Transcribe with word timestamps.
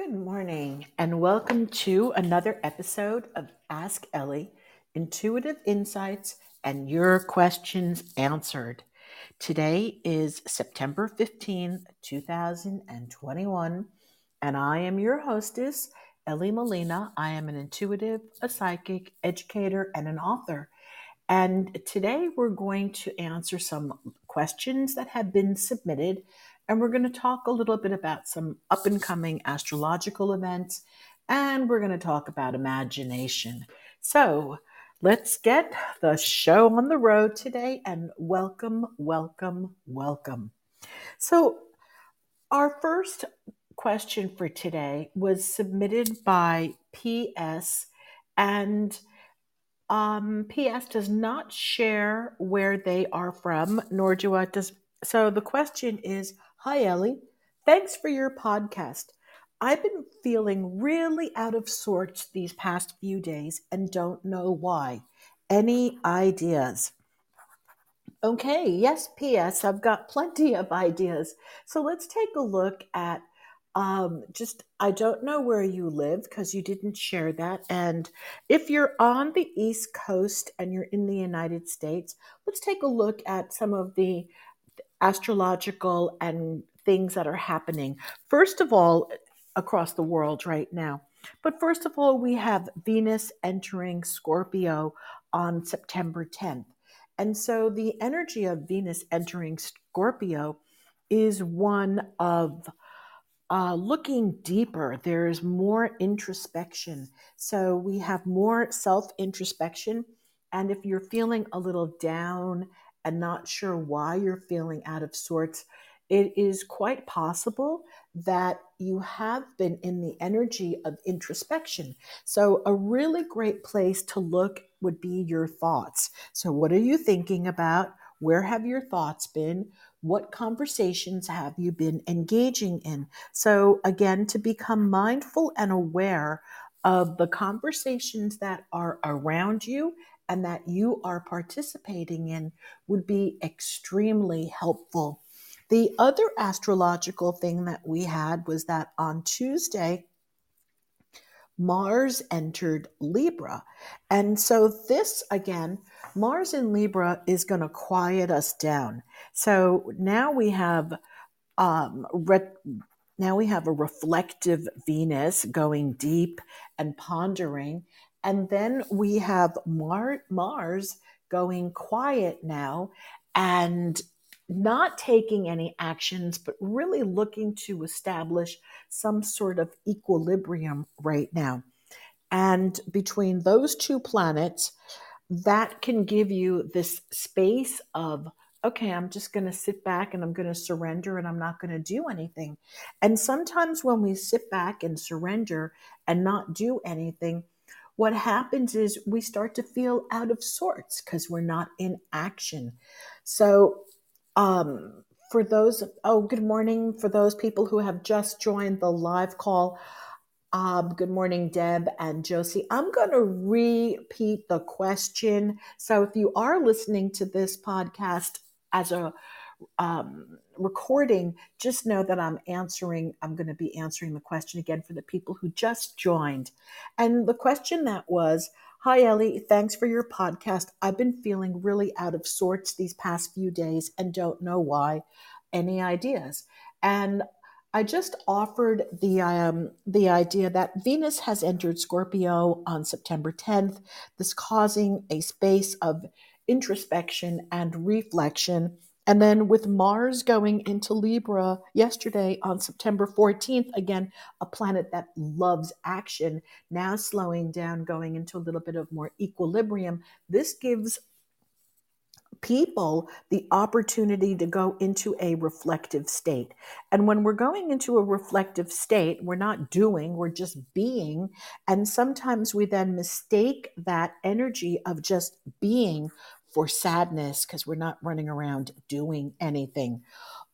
Good 0.00 0.14
morning, 0.14 0.86
and 0.96 1.20
welcome 1.20 1.66
to 1.66 2.12
another 2.16 2.58
episode 2.62 3.28
of 3.36 3.52
Ask 3.68 4.06
Ellie 4.14 4.50
Intuitive 4.94 5.56
Insights 5.66 6.36
and 6.64 6.88
Your 6.88 7.20
Questions 7.20 8.02
Answered. 8.16 8.82
Today 9.38 9.98
is 10.02 10.40
September 10.46 11.06
15th, 11.06 11.82
2021, 12.00 13.84
and 14.40 14.56
I 14.56 14.78
am 14.78 14.98
your 14.98 15.18
hostess, 15.18 15.90
Ellie 16.26 16.50
Molina. 16.50 17.12
I 17.18 17.32
am 17.32 17.50
an 17.50 17.56
intuitive, 17.56 18.22
a 18.40 18.48
psychic, 18.48 19.12
educator, 19.22 19.90
and 19.94 20.08
an 20.08 20.18
author. 20.18 20.70
And 21.28 21.78
today 21.84 22.30
we're 22.34 22.48
going 22.48 22.92
to 22.92 23.20
answer 23.20 23.58
some 23.58 23.98
questions 24.28 24.94
that 24.94 25.08
have 25.08 25.30
been 25.30 25.56
submitted 25.56 26.22
and 26.70 26.80
we're 26.80 26.88
going 26.88 27.02
to 27.02 27.10
talk 27.10 27.48
a 27.48 27.50
little 27.50 27.76
bit 27.76 27.90
about 27.90 28.28
some 28.28 28.56
up 28.70 28.86
and 28.86 29.02
coming 29.02 29.42
astrological 29.44 30.34
events, 30.34 30.84
and 31.28 31.68
we're 31.68 31.80
going 31.80 31.90
to 31.90 31.98
talk 31.98 32.28
about 32.28 32.54
imagination. 32.54 33.66
So 34.00 34.56
let's 35.02 35.36
get 35.36 35.72
the 36.00 36.16
show 36.16 36.72
on 36.76 36.86
the 36.86 36.96
road 36.96 37.34
today, 37.34 37.82
and 37.84 38.10
welcome, 38.18 38.86
welcome, 38.98 39.74
welcome. 39.88 40.52
So, 41.18 41.58
our 42.52 42.78
first 42.80 43.24
question 43.74 44.30
for 44.36 44.48
today 44.48 45.10
was 45.16 45.44
submitted 45.44 46.22
by 46.24 46.74
PS, 46.92 47.86
and 48.36 48.96
um, 49.88 50.46
PS 50.48 50.86
does 50.86 51.08
not 51.08 51.52
share 51.52 52.36
where 52.38 52.78
they 52.78 53.06
are 53.06 53.32
from, 53.32 53.82
nor 53.90 54.14
do 54.14 54.36
I 54.36 54.44
does. 54.44 54.72
So 55.02 55.30
the 55.30 55.40
question 55.40 55.98
is 55.98 56.34
Hi, 56.64 56.84
Ellie. 56.84 57.16
Thanks 57.64 57.96
for 57.96 58.08
your 58.08 58.28
podcast. 58.28 59.06
I've 59.62 59.82
been 59.82 60.04
feeling 60.22 60.78
really 60.78 61.30
out 61.34 61.54
of 61.54 61.70
sorts 61.70 62.26
these 62.26 62.52
past 62.52 62.96
few 63.00 63.18
days 63.18 63.62
and 63.72 63.90
don't 63.90 64.22
know 64.26 64.50
why. 64.50 65.00
Any 65.48 65.98
ideas? 66.04 66.92
Okay, 68.22 68.68
yes, 68.68 69.08
P.S. 69.16 69.64
I've 69.64 69.80
got 69.80 70.10
plenty 70.10 70.54
of 70.54 70.70
ideas. 70.70 71.34
So 71.64 71.80
let's 71.80 72.06
take 72.06 72.28
a 72.36 72.42
look 72.42 72.84
at 72.92 73.22
um, 73.74 74.24
just, 74.30 74.64
I 74.80 74.90
don't 74.90 75.24
know 75.24 75.40
where 75.40 75.62
you 75.62 75.88
live 75.88 76.24
because 76.24 76.52
you 76.52 76.60
didn't 76.60 76.98
share 76.98 77.32
that. 77.32 77.64
And 77.70 78.10
if 78.50 78.68
you're 78.68 78.92
on 79.00 79.32
the 79.32 79.50
East 79.56 79.94
Coast 79.94 80.50
and 80.58 80.74
you're 80.74 80.82
in 80.82 81.06
the 81.06 81.16
United 81.16 81.70
States, 81.70 82.16
let's 82.46 82.60
take 82.60 82.82
a 82.82 82.86
look 82.86 83.22
at 83.26 83.54
some 83.54 83.72
of 83.72 83.94
the 83.94 84.26
astrological 85.00 86.16
and 86.20 86.62
things 86.84 87.14
that 87.14 87.26
are 87.26 87.36
happening. 87.36 87.96
First 88.28 88.60
of 88.60 88.72
all, 88.72 89.10
across 89.56 89.92
the 89.92 90.02
world 90.02 90.46
right 90.46 90.72
now. 90.72 91.02
But 91.42 91.60
first 91.60 91.84
of 91.84 91.92
all, 91.98 92.18
we 92.18 92.34
have 92.34 92.68
Venus 92.84 93.30
entering 93.42 94.04
Scorpio 94.04 94.94
on 95.32 95.64
September 95.64 96.24
10th. 96.24 96.64
And 97.18 97.36
so 97.36 97.68
the 97.68 98.00
energy 98.00 98.46
of 98.46 98.66
Venus 98.66 99.04
entering 99.12 99.58
Scorpio 99.58 100.58
is 101.10 101.42
one 101.42 102.00
of 102.18 102.66
uh, 103.50 103.74
looking 103.74 104.38
deeper. 104.42 104.98
There's 105.02 105.42
more 105.42 105.90
introspection. 105.98 107.08
So 107.36 107.76
we 107.76 107.98
have 107.98 108.24
more 108.24 108.70
self 108.70 109.08
introspection. 109.18 110.04
And 110.52 110.70
if 110.70 110.84
you're 110.84 111.00
feeling 111.00 111.46
a 111.52 111.58
little 111.58 111.94
down 112.00 112.68
and 113.04 113.20
not 113.20 113.48
sure 113.48 113.76
why 113.76 114.16
you're 114.16 114.44
feeling 114.48 114.82
out 114.86 115.02
of 115.02 115.14
sorts, 115.14 115.64
it 116.08 116.32
is 116.36 116.64
quite 116.64 117.06
possible 117.06 117.84
that 118.14 118.60
you 118.78 118.98
have 118.98 119.44
been 119.56 119.78
in 119.82 120.00
the 120.00 120.16
energy 120.20 120.80
of 120.84 120.98
introspection. 121.06 121.94
So, 122.24 122.62
a 122.66 122.74
really 122.74 123.22
great 123.22 123.62
place 123.62 124.02
to 124.02 124.20
look 124.20 124.64
would 124.80 125.00
be 125.00 125.22
your 125.22 125.46
thoughts. 125.46 126.10
So, 126.32 126.50
what 126.50 126.72
are 126.72 126.78
you 126.78 126.98
thinking 126.98 127.46
about? 127.46 127.94
Where 128.18 128.42
have 128.42 128.66
your 128.66 128.82
thoughts 128.82 129.28
been? 129.28 129.70
What 130.02 130.32
conversations 130.32 131.28
have 131.28 131.54
you 131.56 131.72
been 131.72 132.02
engaging 132.08 132.80
in? 132.80 133.06
So, 133.32 133.80
again, 133.84 134.26
to 134.26 134.38
become 134.38 134.90
mindful 134.90 135.52
and 135.56 135.70
aware 135.70 136.42
of 136.84 137.18
the 137.18 137.28
conversations 137.28 138.38
that 138.38 138.64
are 138.72 138.98
around 139.04 139.66
you 139.66 139.94
and 140.30 140.44
that 140.44 140.62
you 140.68 141.00
are 141.02 141.20
participating 141.20 142.28
in 142.28 142.52
would 142.86 143.04
be 143.04 143.36
extremely 143.42 144.46
helpful. 144.46 145.20
The 145.70 145.90
other 145.98 146.30
astrological 146.38 147.32
thing 147.32 147.64
that 147.64 147.82
we 147.84 148.04
had 148.04 148.46
was 148.46 148.64
that 148.66 148.92
on 148.96 149.24
Tuesday, 149.24 150.06
Mars 151.58 152.22
entered 152.30 152.88
Libra. 153.00 153.64
And 154.08 154.38
so, 154.38 154.72
this 154.88 155.24
again, 155.30 155.78
Mars 156.14 156.54
in 156.54 156.72
Libra 156.72 157.22
is 157.26 157.44
going 157.44 157.60
to 157.60 157.68
quiet 157.68 158.30
us 158.30 158.54
down. 158.54 159.02
So 159.32 159.92
now 159.98 160.30
we 160.30 160.50
have 160.50 160.92
um, 161.58 162.06
re- 162.14 162.40
now 163.18 163.36
we 163.36 163.46
have 163.46 163.66
a 163.66 163.72
reflective 163.72 164.66
Venus 164.86 165.44
going 165.44 165.92
deep 165.92 166.40
and 166.78 166.96
pondering. 166.96 167.84
And 168.22 168.48
then 168.48 168.82
we 168.90 169.18
have 169.18 169.56
Mar- 169.66 170.24
Mars 170.28 170.98
going 171.30 171.72
quiet 171.72 172.42
now 172.42 172.90
and 173.34 174.00
not 174.48 174.98
taking 174.98 175.48
any 175.48 175.74
actions, 175.78 176.36
but 176.36 176.56
really 176.60 177.02
looking 177.02 177.54
to 177.54 177.84
establish 177.84 178.58
some 178.88 179.22
sort 179.22 179.58
of 179.58 179.70
equilibrium 179.88 180.86
right 181.00 181.28
now. 181.32 181.62
And 182.32 182.78
between 182.90 183.42
those 183.42 183.76
two 183.76 184.00
planets, 184.00 184.72
that 185.30 185.80
can 185.80 186.04
give 186.04 186.30
you 186.30 186.68
this 186.74 187.00
space 187.12 187.80
of, 187.94 188.28
okay, 188.64 188.92
I'm 188.92 189.08
just 189.08 189.32
going 189.32 189.46
to 189.46 189.52
sit 189.52 189.84
back 189.84 190.14
and 190.14 190.22
I'm 190.22 190.32
going 190.32 190.48
to 190.48 190.54
surrender 190.54 191.18
and 191.18 191.26
I'm 191.26 191.38
not 191.38 191.60
going 191.60 191.70
to 191.70 191.78
do 191.78 192.06
anything. 192.10 192.56
And 193.00 193.18
sometimes 193.18 193.84
when 193.84 194.02
we 194.02 194.16
sit 194.16 194.50
back 194.50 194.82
and 194.82 194.98
surrender 194.98 195.72
and 196.08 196.24
not 196.24 196.54
do 196.54 196.80
anything, 196.84 197.44
what 198.00 198.14
happens 198.14 198.74
is 198.74 198.98
we 199.06 199.20
start 199.20 199.54
to 199.54 199.62
feel 199.62 200.06
out 200.10 200.30
of 200.30 200.42
sorts 200.42 201.02
because 201.02 201.28
we're 201.28 201.42
not 201.42 201.68
in 201.78 201.98
action. 202.14 202.72
So 203.24 203.82
um, 204.36 205.04
for 205.30 205.44
those, 205.44 205.84
oh, 206.02 206.22
good 206.22 206.42
morning 206.42 206.96
for 206.98 207.10
those 207.10 207.34
people 207.34 207.66
who 207.66 207.78
have 207.78 208.02
just 208.02 208.40
joined 208.40 208.80
the 208.80 208.90
live 208.90 209.36
call. 209.36 209.78
Um, 210.54 210.94
good 210.96 211.10
morning, 211.10 211.50
Deb 211.50 211.90
and 211.98 212.24
Josie. 212.24 212.66
I'm 212.70 212.90
going 212.90 213.10
to 213.10 213.20
repeat 213.20 214.48
the 214.48 214.60
question. 214.60 215.58
So 215.76 216.02
if 216.02 216.16
you 216.16 216.32
are 216.34 216.64
listening 216.64 217.10
to 217.16 217.26
this 217.26 217.60
podcast 217.60 218.38
as 218.72 218.92
a 218.92 219.12
um, 219.78 220.38
recording, 220.56 221.34
just 221.58 221.86
know 221.86 222.02
that 222.02 222.20
I'm 222.20 222.38
answering, 222.46 223.14
I'm 223.22 223.36
going 223.36 223.46
to 223.46 223.54
be 223.54 223.76
answering 223.76 224.14
the 224.14 224.20
question 224.20 224.60
again 224.60 224.82
for 224.82 224.92
the 224.92 225.02
people 225.02 225.36
who 225.40 225.50
just 225.50 225.96
joined. 225.96 226.50
And 226.98 227.26
the 227.28 227.34
question 227.34 227.84
that 227.84 228.04
was, 228.08 228.50
Hi, 228.84 229.02
Ellie. 229.02 229.44
Thanks 229.46 229.76
for 229.76 229.84
your 229.84 230.04
podcast. 230.04 230.68
I've 230.80 230.96
been 230.96 231.20
feeling 231.22 231.60
really 231.60 231.92
out 231.98 232.14
of 232.14 232.26
sorts 232.26 232.72
these 232.74 232.94
past 232.94 233.34
few 233.34 233.50
days 233.50 233.90
and 233.98 234.14
don't 234.14 234.40
know 234.40 234.58
why. 234.58 235.02
Any 235.52 235.82
ideas? 235.82 236.44
And 236.82 237.24
I 237.74 237.82
just 237.82 238.16
offered 238.26 238.84
the 239.00 239.20
um, 239.20 239.72
the 239.86 240.08
idea 240.08 240.48
that 240.50 240.82
Venus 240.82 241.20
has 241.20 241.42
entered 241.42 241.78
Scorpio 241.78 242.62
on 242.66 242.86
September 242.86 243.32
10th, 243.32 243.80
this 244.16 244.32
causing 244.32 245.04
a 245.10 245.20
space 245.20 245.74
of 245.74 246.06
introspection 246.48 247.46
and 247.52 247.86
reflection 247.86 248.78
and 249.10 249.20
then 249.20 249.48
with 249.48 249.66
Mars 249.66 250.22
going 250.22 250.60
into 250.68 250.94
Libra 250.94 251.58
yesterday 251.74 252.38
on 252.44 252.60
September 252.60 253.08
14th, 253.08 253.68
again, 253.74 254.12
a 254.40 254.46
planet 254.46 254.92
that 254.92 255.08
loves 255.16 255.72
action, 255.84 256.40
now 256.70 256.94
slowing 256.94 257.50
down, 257.50 257.82
going 257.82 258.14
into 258.14 258.38
a 258.38 258.44
little 258.46 258.60
bit 258.60 258.76
of 258.76 258.92
more 258.92 259.10
equilibrium. 259.20 260.04
This 260.28 260.52
gives 260.52 261.00
people 262.40 263.08
the 263.30 263.48
opportunity 263.50 264.36
to 264.36 264.46
go 264.46 264.76
into 264.78 265.16
a 265.20 265.34
reflective 265.34 266.08
state. 266.08 266.54
And 266.92 267.08
when 267.08 267.24
we're 267.24 267.32
going 267.32 267.72
into 267.72 267.98
a 267.98 268.04
reflective 268.04 268.70
state, 268.70 269.24
we're 269.24 269.34
not 269.34 269.70
doing, 269.70 270.14
we're 270.14 270.28
just 270.28 270.56
being. 270.72 271.30
And 271.66 271.88
sometimes 271.88 272.54
we 272.54 272.64
then 272.64 272.94
mistake 272.94 273.70
that 273.76 274.12
energy 274.22 274.78
of 274.86 275.02
just 275.02 275.36
being 275.60 276.10
for 276.50 276.66
sadness 276.66 277.44
because 277.44 277.66
we're 277.66 277.74
not 277.74 277.98
running 278.02 278.28
around 278.28 278.72
doing 278.88 279.34
anything. 279.40 280.02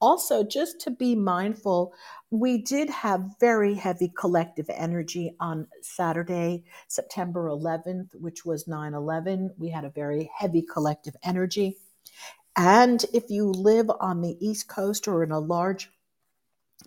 Also, 0.01 0.45
just 0.45 0.81
to 0.83 0.91
be 0.91 1.15
mindful, 1.15 1.93
we 2.31 2.59
did 2.59 2.91
have 2.91 3.39
very 3.41 3.75
heavy 3.75 4.13
collective 4.17 4.69
energy 4.69 5.35
on 5.41 5.67
Saturday, 5.81 6.65
September 6.87 7.49
11th, 7.49 8.15
which 8.15 8.45
was 8.45 8.69
9 8.69 8.93
11. 8.93 9.55
We 9.59 9.71
had 9.71 9.85
a 9.85 9.91
very 9.91 10.31
heavy 10.37 10.63
collective 10.63 11.17
energy. 11.23 11.79
And 12.57 13.05
if 13.15 13.31
you 13.31 13.51
live 13.51 13.91
on 14.01 14.21
the 14.21 14.37
East 14.41 14.69
Coast 14.69 15.09
or 15.09 15.23
in 15.23 15.31
a 15.31 15.39
large 15.39 15.91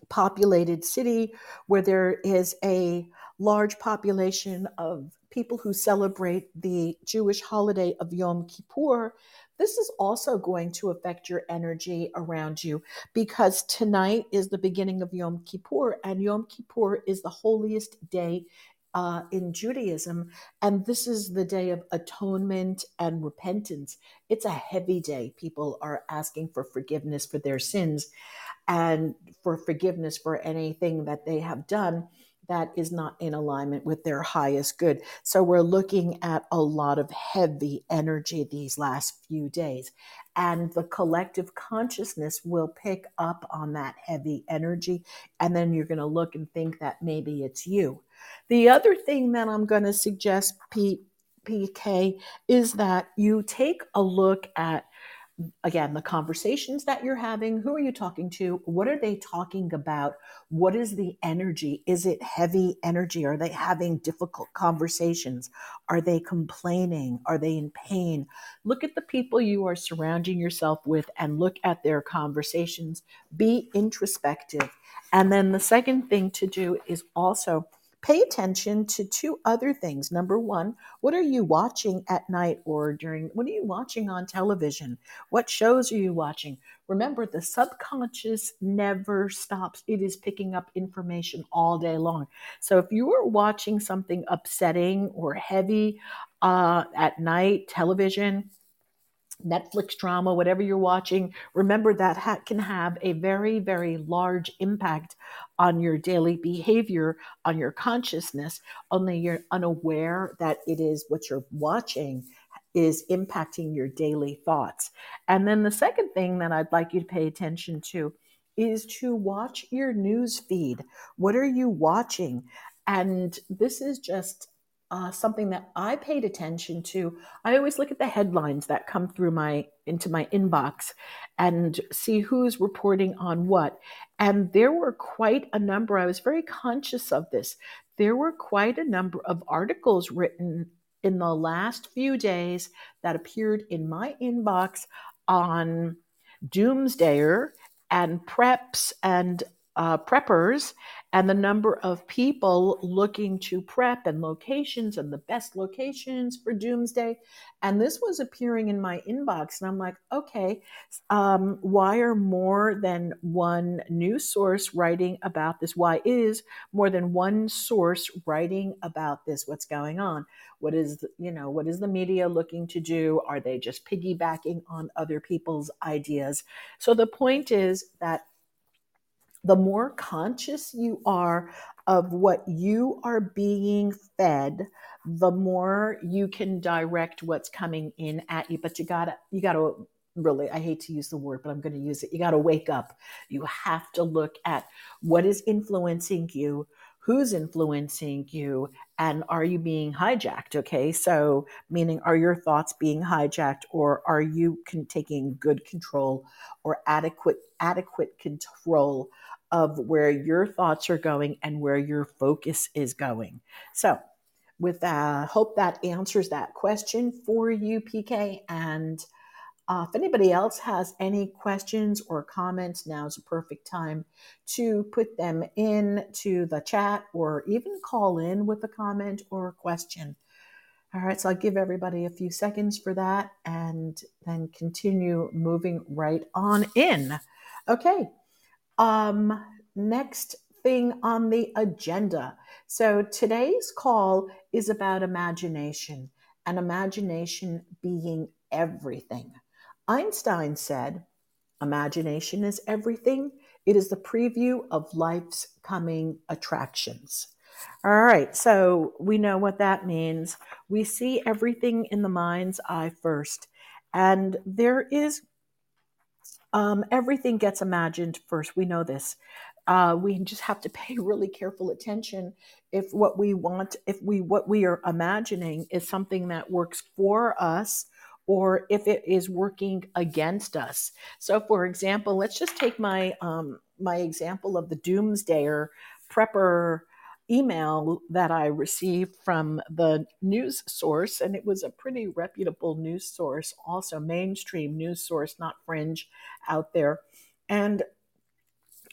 populated 0.09 0.83
city 0.83 1.33
where 1.67 1.81
there 1.81 2.19
is 2.23 2.55
a 2.63 3.07
large 3.39 3.79
population 3.79 4.67
of 4.77 5.11
people 5.39 5.57
who 5.57 5.71
celebrate 5.71 6.49
the 6.61 6.97
Jewish 7.05 7.39
holiday 7.39 7.95
of 8.01 8.11
Yom 8.11 8.45
Kippur, 8.45 9.13
this 9.57 9.77
is 9.77 9.89
also 9.97 10.37
going 10.37 10.69
to 10.73 10.89
affect 10.89 11.29
your 11.29 11.43
energy 11.47 12.11
around 12.13 12.61
you 12.61 12.83
because 13.13 13.63
tonight 13.63 14.25
is 14.33 14.49
the 14.49 14.57
beginning 14.57 15.01
of 15.01 15.13
Yom 15.13 15.41
Kippur, 15.45 15.95
and 16.03 16.21
Yom 16.21 16.45
Kippur 16.49 17.03
is 17.07 17.21
the 17.21 17.29
holiest 17.29 17.95
day 18.09 18.43
uh, 18.93 19.21
in 19.31 19.53
Judaism. 19.53 20.29
And 20.61 20.85
this 20.85 21.07
is 21.07 21.31
the 21.31 21.45
day 21.45 21.69
of 21.69 21.83
atonement 21.93 22.83
and 22.99 23.23
repentance. 23.23 23.95
It's 24.27 24.43
a 24.43 24.49
heavy 24.49 24.99
day. 24.99 25.33
People 25.37 25.77
are 25.81 26.03
asking 26.09 26.49
for 26.49 26.65
forgiveness 26.65 27.25
for 27.25 27.39
their 27.39 27.59
sins 27.59 28.07
and 28.67 29.15
for 29.41 29.55
forgiveness 29.55 30.17
for 30.17 30.41
anything 30.41 31.05
that 31.05 31.25
they 31.25 31.39
have 31.39 31.65
done 31.65 32.09
that 32.49 32.71
is 32.75 32.91
not 32.91 33.15
in 33.19 33.33
alignment 33.33 33.85
with 33.85 34.03
their 34.03 34.21
highest 34.21 34.77
good. 34.77 35.01
So 35.23 35.41
we're 35.41 35.61
looking 35.61 36.19
at 36.23 36.45
a 36.51 36.59
lot 36.59 36.99
of 36.99 37.09
heavy 37.11 37.85
energy 37.89 38.45
these 38.49 38.77
last 38.77 39.25
few 39.27 39.49
days. 39.49 39.91
And 40.35 40.73
the 40.73 40.83
collective 40.83 41.53
consciousness 41.55 42.41
will 42.43 42.67
pick 42.67 43.05
up 43.17 43.45
on 43.51 43.73
that 43.73 43.95
heavy 44.03 44.43
energy. 44.49 45.03
And 45.39 45.55
then 45.55 45.73
you're 45.73 45.85
going 45.85 45.99
to 45.99 46.05
look 46.05 46.35
and 46.35 46.51
think 46.53 46.79
that 46.79 47.01
maybe 47.01 47.43
it's 47.43 47.65
you. 47.65 48.01
The 48.49 48.69
other 48.69 48.95
thing 48.95 49.31
that 49.33 49.47
I'm 49.47 49.65
going 49.65 49.83
to 49.83 49.93
suggest, 49.93 50.55
P- 50.71 51.03
PK, 51.45 52.19
is 52.47 52.73
that 52.73 53.09
you 53.15 53.43
take 53.43 53.81
a 53.95 54.01
look 54.01 54.49
at 54.55 54.85
again 55.63 55.93
the 55.93 56.01
conversations 56.01 56.83
that 56.85 57.03
you're 57.03 57.15
having 57.15 57.61
who 57.61 57.73
are 57.73 57.79
you 57.79 57.91
talking 57.91 58.29
to 58.29 58.61
what 58.65 58.87
are 58.87 58.99
they 58.99 59.15
talking 59.17 59.73
about 59.73 60.13
what 60.49 60.75
is 60.75 60.95
the 60.95 61.17
energy 61.23 61.83
is 61.87 62.05
it 62.05 62.21
heavy 62.21 62.75
energy 62.83 63.25
are 63.25 63.37
they 63.37 63.49
having 63.49 63.97
difficult 63.99 64.47
conversations 64.53 65.49
are 65.89 66.01
they 66.01 66.19
complaining 66.19 67.19
are 67.25 67.37
they 67.37 67.57
in 67.57 67.71
pain? 67.71 68.27
Look 68.63 68.83
at 68.83 68.95
the 68.95 69.01
people 69.01 69.41
you 69.41 69.65
are 69.65 69.75
surrounding 69.75 70.39
yourself 70.39 70.79
with 70.85 71.09
and 71.17 71.39
look 71.39 71.57
at 71.63 71.83
their 71.83 72.01
conversations. 72.01 73.03
Be 73.35 73.69
introspective. 73.73 74.69
And 75.13 75.31
then 75.31 75.51
the 75.51 75.59
second 75.59 76.09
thing 76.09 76.31
to 76.31 76.47
do 76.47 76.77
is 76.87 77.03
also 77.15 77.67
pay 78.01 78.21
attention 78.21 78.85
to 78.85 79.03
two 79.03 79.39
other 79.43 79.73
things. 79.73 80.11
Number 80.11 80.39
one, 80.39 80.75
what 81.01 81.13
are 81.13 81.21
you 81.21 81.43
watching 81.43 82.03
at 82.07 82.29
night 82.29 82.59
or 82.65 82.93
during, 82.93 83.29
what 83.33 83.45
are 83.45 83.51
you 83.51 83.65
watching 83.65 84.09
on 84.09 84.25
television? 84.25 84.97
What 85.29 85.49
shows 85.49 85.91
are 85.91 85.97
you 85.97 86.13
watching? 86.13 86.57
Remember, 86.87 87.25
the 87.25 87.41
subconscious 87.41 88.53
never 88.61 89.29
stops. 89.29 89.83
It 89.87 90.01
is 90.01 90.15
picking 90.15 90.55
up 90.55 90.71
information 90.75 91.43
all 91.51 91.77
day 91.77 91.97
long. 91.97 92.27
So 92.59 92.79
if 92.79 92.85
you 92.91 93.11
are 93.13 93.25
watching 93.25 93.79
something 93.79 94.23
upsetting 94.27 95.11
or 95.13 95.33
heavy 95.33 95.99
uh, 96.41 96.85
at 96.95 97.19
night, 97.19 97.67
television, 97.67 98.49
Netflix 99.45 99.97
drama, 99.97 100.33
whatever 100.33 100.61
you're 100.61 100.77
watching, 100.77 101.33
remember 101.53 101.93
that 101.93 102.17
ha- 102.17 102.41
can 102.45 102.59
have 102.59 102.97
a 103.01 103.13
very, 103.13 103.59
very 103.59 103.97
large 103.97 104.51
impact 104.59 105.15
on 105.57 105.79
your 105.79 105.97
daily 105.97 106.37
behavior, 106.37 107.17
on 107.45 107.57
your 107.57 107.71
consciousness, 107.71 108.61
only 108.91 109.17
you're 109.19 109.45
unaware 109.51 110.35
that 110.39 110.59
it 110.67 110.79
is 110.79 111.05
what 111.09 111.29
you're 111.29 111.45
watching 111.51 112.25
is 112.75 113.03
impacting 113.09 113.75
your 113.75 113.87
daily 113.87 114.39
thoughts. 114.45 114.91
And 115.27 115.47
then 115.47 115.63
the 115.63 115.71
second 115.71 116.11
thing 116.13 116.39
that 116.39 116.51
I'd 116.51 116.71
like 116.71 116.93
you 116.93 116.99
to 116.99 117.05
pay 117.05 117.27
attention 117.27 117.81
to 117.91 118.13
is 118.57 118.85
to 118.85 119.15
watch 119.15 119.65
your 119.71 119.93
news 119.93 120.39
feed. 120.39 120.83
What 121.17 121.35
are 121.35 121.45
you 121.45 121.69
watching? 121.69 122.43
And 122.85 123.37
this 123.49 123.81
is 123.81 123.99
just 123.99 124.48
uh, 124.91 125.11
something 125.11 125.51
that 125.51 125.69
I 125.75 125.95
paid 125.95 126.25
attention 126.25 126.81
to. 126.83 127.17
I 127.45 127.57
always 127.57 127.77
look 127.77 127.91
at 127.91 127.99
the 127.99 128.07
headlines 128.07 128.67
that 128.67 128.87
come 128.87 129.07
through 129.07 129.31
my 129.31 129.67
into 129.85 130.09
my 130.09 130.25
inbox 130.33 130.93
and 131.37 131.79
see 131.91 132.19
who's 132.19 132.59
reporting 132.59 133.15
on 133.15 133.47
what. 133.47 133.79
And 134.17 134.51
there 134.53 134.71
were 134.71 134.93
quite 134.93 135.47
a 135.53 135.59
number. 135.59 135.97
I 135.97 136.05
was 136.05 136.19
very 136.19 136.41
conscious 136.41 137.11
of 137.11 137.25
this. 137.31 137.55
There 137.97 138.15
were 138.15 138.31
quite 138.31 138.77
a 138.77 138.89
number 138.89 139.19
of 139.25 139.43
articles 139.47 140.11
written 140.11 140.71
in 141.03 141.17
the 141.19 141.35
last 141.35 141.91
few 141.93 142.17
days 142.17 142.69
that 143.03 143.15
appeared 143.15 143.63
in 143.69 143.87
my 143.87 144.15
inbox 144.21 144.85
on 145.27 145.97
doomsdayer 146.47 147.49
and 147.91 148.25
preps 148.25 148.93
and 149.03 149.43
uh, 149.79 149.97
preppers 149.97 150.75
and 151.13 151.29
the 151.29 151.33
number 151.33 151.77
of 151.77 152.05
people 152.07 152.79
looking 152.83 153.39
to 153.39 153.61
prep 153.61 154.05
and 154.05 154.21
locations 154.21 154.97
and 154.97 155.11
the 155.11 155.17
best 155.17 155.55
locations 155.55 156.37
for 156.37 156.53
doomsday. 156.53 157.17
And 157.63 157.81
this 157.81 157.99
was 158.01 158.19
appearing 158.19 158.67
in 158.67 158.81
my 158.81 159.01
inbox 159.09 159.61
and 159.61 159.69
i'm 159.69 159.77
like 159.79 159.95
okay 160.11 160.61
um, 161.09 161.59
why 161.61 161.99
are 161.99 162.15
more 162.15 162.79
than 162.81 163.13
one 163.21 163.81
news 163.89 164.31
source 164.31 164.75
writing 164.75 165.17
about 165.23 165.59
this? 165.59 165.75
Why 165.75 166.01
is 166.05 166.43
more 166.73 166.89
than 166.89 167.13
one 167.13 167.49
source 167.49 168.11
writing 168.25 168.75
about 168.83 169.25
this? 169.25 169.47
What's 169.47 169.65
going 169.65 169.99
on? 169.99 170.25
What 170.59 170.73
is 170.73 171.03
you 171.17 171.31
know 171.31 171.49
what 171.49 171.67
is 171.67 171.79
the 171.79 171.87
media 171.87 172.27
looking 172.29 172.67
to 172.67 172.79
do? 172.79 173.21
Are 173.27 173.39
they 173.39 173.59
just 173.59 173.85
piggybacking 173.85 174.63
on 174.69 174.89
other 174.95 175.19
people's 175.19 175.71
ideas? 175.83 176.43
So 176.79 176.93
the 176.93 177.07
point 177.07 177.51
is 177.51 177.85
that 178.01 178.25
the 179.43 179.55
more 179.55 179.91
conscious 179.91 180.73
you 180.73 181.01
are 181.05 181.49
of 181.87 182.11
what 182.13 182.43
you 182.47 182.99
are 183.03 183.21
being 183.21 183.93
fed, 184.17 184.67
the 185.05 185.31
more 185.31 185.97
you 186.03 186.27
can 186.27 186.59
direct 186.59 187.23
what's 187.23 187.49
coming 187.49 187.91
in 187.97 188.21
at 188.29 188.49
you. 188.51 188.57
But 188.57 188.77
you 188.79 188.85
gotta, 188.85 189.17
you 189.31 189.41
gotta 189.41 189.73
really, 190.15 190.49
I 190.49 190.59
hate 190.59 190.81
to 190.81 190.93
use 190.93 191.09
the 191.09 191.17
word, 191.17 191.41
but 191.43 191.49
I'm 191.49 191.61
to 191.61 191.77
use 191.77 192.03
it. 192.03 192.11
You 192.11 192.19
gotta 192.19 192.37
wake 192.37 192.69
up. 192.69 192.97
You 193.29 193.43
have 193.45 193.91
to 193.93 194.03
look 194.03 194.35
at 194.45 194.65
what 195.01 195.25
is 195.25 195.41
influencing 195.47 196.29
you, 196.33 196.67
who's 196.99 197.33
influencing 197.33 198.25
you, 198.29 198.69
and 198.99 199.23
are 199.29 199.43
you 199.43 199.57
being 199.57 199.93
hijacked? 199.93 200.55
Okay, 200.55 200.91
so 200.91 201.47
meaning 201.69 201.99
are 202.01 202.15
your 202.15 202.35
thoughts 202.35 202.73
being 202.79 203.01
hijacked, 203.01 203.63
or 203.71 204.03
are 204.05 204.21
you 204.21 204.59
con- 204.69 204.85
taking 204.85 205.37
good 205.39 205.65
control 205.65 206.25
or 206.63 206.79
adequate 206.85 207.37
adequate 207.59 208.17
control? 208.19 209.09
Of 209.51 209.77
where 209.79 210.09
your 210.09 210.47
thoughts 210.47 210.89
are 210.89 210.97
going 210.97 211.37
and 211.43 211.59
where 211.59 211.77
your 211.77 212.05
focus 212.05 212.69
is 212.73 212.93
going. 212.93 213.41
So, 213.73 213.99
with 214.59 214.81
that, 214.81 215.29
hope 215.29 215.55
that 215.55 215.83
answers 215.85 216.29
that 216.29 216.53
question 216.53 217.11
for 217.25 217.49
you, 217.49 217.79
PK. 217.79 218.41
And 218.49 219.03
uh, 219.69 219.85
if 219.87 219.95
anybody 219.95 220.31
else 220.31 220.57
has 220.59 220.95
any 220.99 221.27
questions 221.27 222.01
or 222.07 222.23
comments, 222.23 222.85
now's 222.85 223.17
a 223.17 223.21
perfect 223.21 223.65
time 223.65 224.03
to 224.47 224.83
put 224.91 225.15
them 225.15 225.43
in 225.55 226.03
to 226.11 226.45
the 226.47 226.59
chat 226.59 227.05
or 227.13 227.43
even 227.47 227.79
call 227.85 228.17
in 228.17 228.45
with 228.45 228.63
a 228.63 228.67
comment 228.67 229.21
or 229.29 229.47
a 229.47 229.53
question. 229.53 230.15
All 230.93 231.01
right, 231.01 231.21
so 231.21 231.29
I'll 231.29 231.35
give 231.35 231.55
everybody 231.55 232.05
a 232.05 232.09
few 232.09 232.31
seconds 232.31 232.79
for 232.79 232.95
that 232.95 233.31
and 233.45 234.01
then 234.25 234.49
continue 234.57 235.29
moving 235.31 235.85
right 235.87 236.23
on 236.33 236.65
in. 236.73 237.19
Okay, 237.67 238.09
um, 238.79 239.45
next 239.75 240.35
thing 240.63 240.93
on 241.03 241.29
the 241.29 241.51
agenda. 241.55 242.35
So 242.65 243.03
today's 243.03 243.71
call 243.77 244.27
is 244.51 244.69
about 244.69 245.03
imagination 245.03 246.09
and 246.45 246.57
imagination 246.57 247.65
being 247.83 248.29
everything. 248.51 249.33
Einstein 249.87 250.55
said, 250.55 251.03
Imagination 251.61 252.45
is 252.45 252.61
everything. 252.67 253.31
It 253.65 253.75
is 253.75 253.89
the 253.89 253.97
preview 253.97 254.61
of 254.71 254.93
life's 254.93 255.47
coming 255.61 256.19
attractions. 256.29 257.27
All 257.83 258.01
right, 258.01 258.33
so 258.33 258.93
we 258.97 259.17
know 259.17 259.37
what 259.37 259.57
that 259.59 259.85
means. 259.85 260.37
We 260.69 260.85
see 260.85 261.21
everything 261.25 261.85
in 261.91 262.01
the 262.01 262.09
mind's 262.09 262.61
eye 262.69 262.91
first. 263.01 263.47
And 263.93 264.37
there 264.45 264.87
is 264.89 265.21
um, 266.53 266.83
everything 266.91 267.37
gets 267.37 267.61
imagined 267.61 268.19
first. 268.27 268.55
We 268.55 268.65
know 268.65 268.83
this. 268.83 269.15
Uh, 269.67 269.95
we 269.99 270.17
just 270.19 270.41
have 270.41 270.61
to 270.61 270.69
pay 270.81 270.95
really 270.97 271.27
careful 271.27 271.69
attention 271.69 272.33
if 272.71 272.91
what 272.91 273.17
we 273.17 273.33
want, 273.33 273.75
if 273.87 274.01
we 274.01 274.21
what 274.21 274.47
we 274.47 274.65
are 274.65 274.81
imagining 274.85 275.67
is 275.71 275.87
something 275.87 276.27
that 276.29 276.51
works 276.51 276.83
for 276.95 277.41
us, 277.41 277.85
or 278.27 278.65
if 278.69 278.87
it 278.87 279.03
is 279.07 279.29
working 279.29 279.83
against 279.95 280.55
us. 280.55 280.91
So, 281.17 281.39
for 281.39 281.65
example, 281.65 282.15
let's 282.15 282.37
just 282.37 282.57
take 282.57 282.79
my 282.79 283.13
um, 283.21 283.59
my 283.79 283.97
example 283.97 284.57
of 284.57 284.69
the 284.69 284.75
doomsdayer 284.75 285.67
prepper 286.11 286.81
email 287.29 288.01
that 288.09 288.31
I 288.31 288.47
received 288.47 289.15
from 289.23 289.61
the 289.69 290.05
news 290.21 290.63
source, 290.67 291.21
and 291.21 291.35
it 291.35 291.45
was 291.45 291.63
a 291.63 291.69
pretty 291.69 292.07
reputable 292.07 292.75
news 292.75 293.05
source, 293.05 293.53
also 293.65 293.99
mainstream 293.99 294.77
news 294.77 295.01
source, 295.01 295.35
not 295.39 295.55
fringe 295.65 296.09
out 296.47 296.73
there. 296.73 296.99
And 297.47 297.83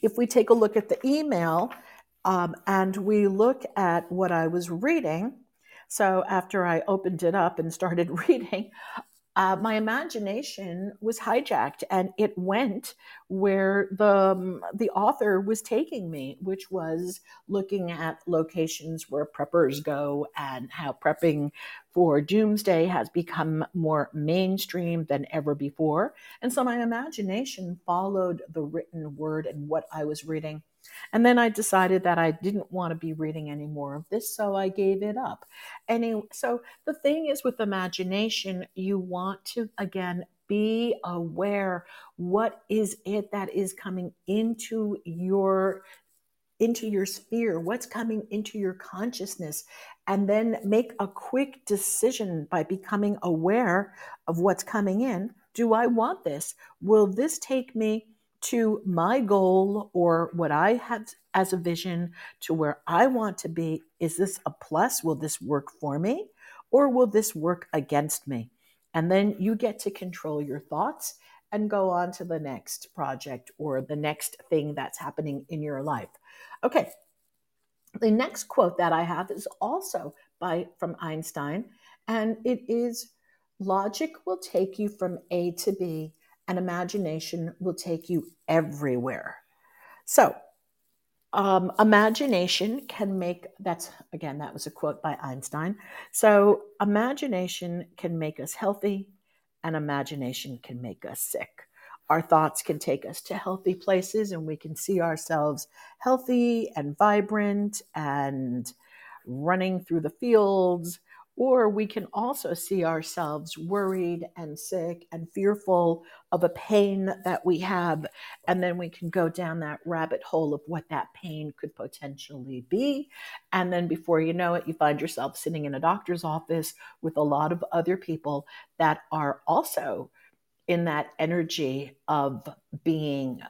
if 0.02 0.16
we 0.16 0.26
take 0.26 0.50
a 0.50 0.54
look 0.54 0.76
at 0.76 0.88
the 0.88 1.04
email 1.06 1.72
um, 2.24 2.54
and 2.66 2.96
we 2.96 3.28
look 3.28 3.64
at 3.76 4.10
what 4.10 4.32
I 4.32 4.46
was 4.46 4.70
reading, 4.70 5.34
so 5.88 6.24
after 6.28 6.66
I 6.66 6.82
opened 6.88 7.22
it 7.22 7.34
up 7.34 7.58
and 7.58 7.72
started 7.72 8.10
reading, 8.28 8.70
uh, 9.36 9.54
my 9.54 9.74
imagination 9.74 10.92
was 11.02 11.20
hijacked 11.20 11.84
and 11.90 12.08
it 12.16 12.36
went 12.38 12.94
where 13.28 13.88
the 13.92 14.06
um, 14.06 14.62
the 14.72 14.88
author 14.90 15.40
was 15.40 15.60
taking 15.60 16.10
me, 16.10 16.38
which 16.40 16.70
was 16.70 17.20
looking 17.46 17.90
at 17.90 18.22
locations 18.26 19.10
where 19.10 19.26
preppers 19.26 19.82
go 19.82 20.26
and 20.36 20.70
how 20.70 20.92
prepping 20.92 21.50
for 21.92 22.20
doomsday 22.22 22.86
has 22.86 23.10
become 23.10 23.64
more 23.74 24.10
mainstream 24.14 25.04
than 25.04 25.26
ever 25.30 25.54
before. 25.54 26.14
And 26.40 26.52
so 26.52 26.64
my 26.64 26.82
imagination 26.82 27.78
followed 27.84 28.42
the 28.48 28.62
written 28.62 29.16
word 29.16 29.44
and 29.44 29.68
what 29.68 29.84
I 29.92 30.04
was 30.04 30.24
reading. 30.24 30.62
And 31.12 31.24
then 31.24 31.38
I 31.38 31.48
decided 31.48 32.02
that 32.04 32.18
I 32.18 32.30
didn't 32.30 32.70
want 32.72 32.90
to 32.92 32.96
be 32.96 33.12
reading 33.12 33.50
any 33.50 33.66
more 33.66 33.94
of 33.94 34.04
this, 34.10 34.34
so 34.34 34.54
I 34.54 34.68
gave 34.68 35.02
it 35.02 35.16
up. 35.16 35.44
Any 35.88 36.22
so 36.32 36.62
the 36.86 36.94
thing 36.94 37.26
is 37.26 37.44
with 37.44 37.60
imagination, 37.60 38.66
you 38.74 38.98
want 38.98 39.44
to 39.46 39.68
again 39.78 40.24
be 40.48 40.94
aware 41.04 41.86
what 42.16 42.62
is 42.68 42.96
it 43.04 43.30
that 43.32 43.52
is 43.52 43.72
coming 43.72 44.12
into 44.26 44.96
your 45.04 45.82
into 46.58 46.86
your 46.86 47.04
sphere, 47.04 47.60
what's 47.60 47.84
coming 47.84 48.26
into 48.30 48.58
your 48.58 48.72
consciousness, 48.72 49.64
and 50.06 50.28
then 50.28 50.56
make 50.64 50.92
a 51.00 51.06
quick 51.06 51.64
decision 51.66 52.46
by 52.50 52.62
becoming 52.62 53.18
aware 53.22 53.92
of 54.26 54.38
what's 54.38 54.62
coming 54.62 55.02
in. 55.02 55.30
Do 55.52 55.74
I 55.74 55.86
want 55.86 56.24
this? 56.24 56.54
Will 56.80 57.06
this 57.06 57.38
take 57.38 57.76
me 57.76 58.06
to 58.50 58.80
my 58.84 59.20
goal 59.20 59.90
or 59.92 60.30
what 60.34 60.52
I 60.52 60.74
have 60.74 61.06
as 61.34 61.52
a 61.52 61.56
vision 61.56 62.12
to 62.40 62.54
where 62.54 62.80
I 62.86 63.06
want 63.06 63.38
to 63.38 63.48
be? 63.48 63.82
Is 64.00 64.16
this 64.16 64.38
a 64.46 64.50
plus? 64.50 65.02
Will 65.02 65.14
this 65.14 65.40
work 65.40 65.70
for 65.80 65.98
me? 65.98 66.28
Or 66.70 66.88
will 66.88 67.06
this 67.06 67.34
work 67.34 67.68
against 67.72 68.26
me? 68.26 68.50
And 68.94 69.10
then 69.10 69.36
you 69.38 69.54
get 69.54 69.78
to 69.80 69.90
control 69.90 70.40
your 70.40 70.60
thoughts 70.60 71.14
and 71.52 71.70
go 71.70 71.90
on 71.90 72.12
to 72.12 72.24
the 72.24 72.40
next 72.40 72.94
project 72.94 73.50
or 73.58 73.80
the 73.80 73.96
next 73.96 74.36
thing 74.50 74.74
that's 74.74 74.98
happening 74.98 75.44
in 75.48 75.62
your 75.62 75.82
life. 75.82 76.08
Okay. 76.64 76.90
The 78.00 78.10
next 78.10 78.44
quote 78.44 78.76
that 78.78 78.92
I 78.92 79.02
have 79.02 79.30
is 79.30 79.46
also 79.60 80.14
by 80.38 80.66
from 80.78 80.96
Einstein 81.00 81.66
and 82.08 82.36
it 82.44 82.60
is 82.68 83.12
logic 83.58 84.12
will 84.26 84.36
take 84.36 84.78
you 84.78 84.88
from 84.88 85.18
A 85.30 85.52
to 85.52 85.72
B 85.72 86.12
and 86.48 86.58
imagination 86.58 87.54
will 87.58 87.74
take 87.74 88.08
you 88.08 88.26
everywhere. 88.48 89.36
So, 90.04 90.34
um, 91.32 91.72
imagination 91.78 92.86
can 92.88 93.18
make 93.18 93.46
that's 93.60 93.90
again, 94.12 94.38
that 94.38 94.54
was 94.54 94.66
a 94.66 94.70
quote 94.70 95.02
by 95.02 95.16
Einstein. 95.22 95.76
So, 96.12 96.62
imagination 96.80 97.86
can 97.96 98.18
make 98.18 98.40
us 98.40 98.54
healthy, 98.54 99.08
and 99.64 99.76
imagination 99.76 100.60
can 100.62 100.80
make 100.80 101.04
us 101.04 101.20
sick. 101.20 101.62
Our 102.08 102.22
thoughts 102.22 102.62
can 102.62 102.78
take 102.78 103.04
us 103.04 103.20
to 103.22 103.34
healthy 103.34 103.74
places, 103.74 104.32
and 104.32 104.46
we 104.46 104.56
can 104.56 104.76
see 104.76 105.00
ourselves 105.00 105.66
healthy 105.98 106.70
and 106.76 106.96
vibrant 106.96 107.82
and 107.94 108.72
running 109.26 109.80
through 109.80 110.00
the 110.00 110.10
fields 110.10 111.00
or 111.36 111.68
we 111.68 111.86
can 111.86 112.06
also 112.14 112.54
see 112.54 112.84
ourselves 112.84 113.58
worried 113.58 114.26
and 114.36 114.58
sick 114.58 115.06
and 115.12 115.30
fearful 115.32 116.02
of 116.32 116.42
a 116.42 116.48
pain 116.50 117.12
that 117.24 117.44
we 117.44 117.58
have. 117.58 118.06
And 118.48 118.62
then 118.62 118.78
we 118.78 118.88
can 118.88 119.10
go 119.10 119.28
down 119.28 119.60
that 119.60 119.80
rabbit 119.84 120.22
hole 120.22 120.54
of 120.54 120.62
what 120.66 120.88
that 120.88 121.08
pain 121.14 121.52
could 121.56 121.74
potentially 121.74 122.64
be. 122.70 123.10
And 123.52 123.70
then 123.70 123.86
before 123.86 124.20
you 124.20 124.32
know 124.32 124.54
it, 124.54 124.66
you 124.66 124.72
find 124.72 125.00
yourself 125.00 125.36
sitting 125.36 125.66
in 125.66 125.74
a 125.74 125.80
doctor's 125.80 126.24
office 126.24 126.74
with 127.02 127.16
a 127.18 127.22
lot 127.22 127.52
of 127.52 127.64
other 127.70 127.98
people 127.98 128.46
that 128.78 129.00
are 129.12 129.42
also 129.46 130.10
in 130.66 130.86
that 130.86 131.08
energy 131.18 131.96
of 132.08 132.48
being 132.82 133.42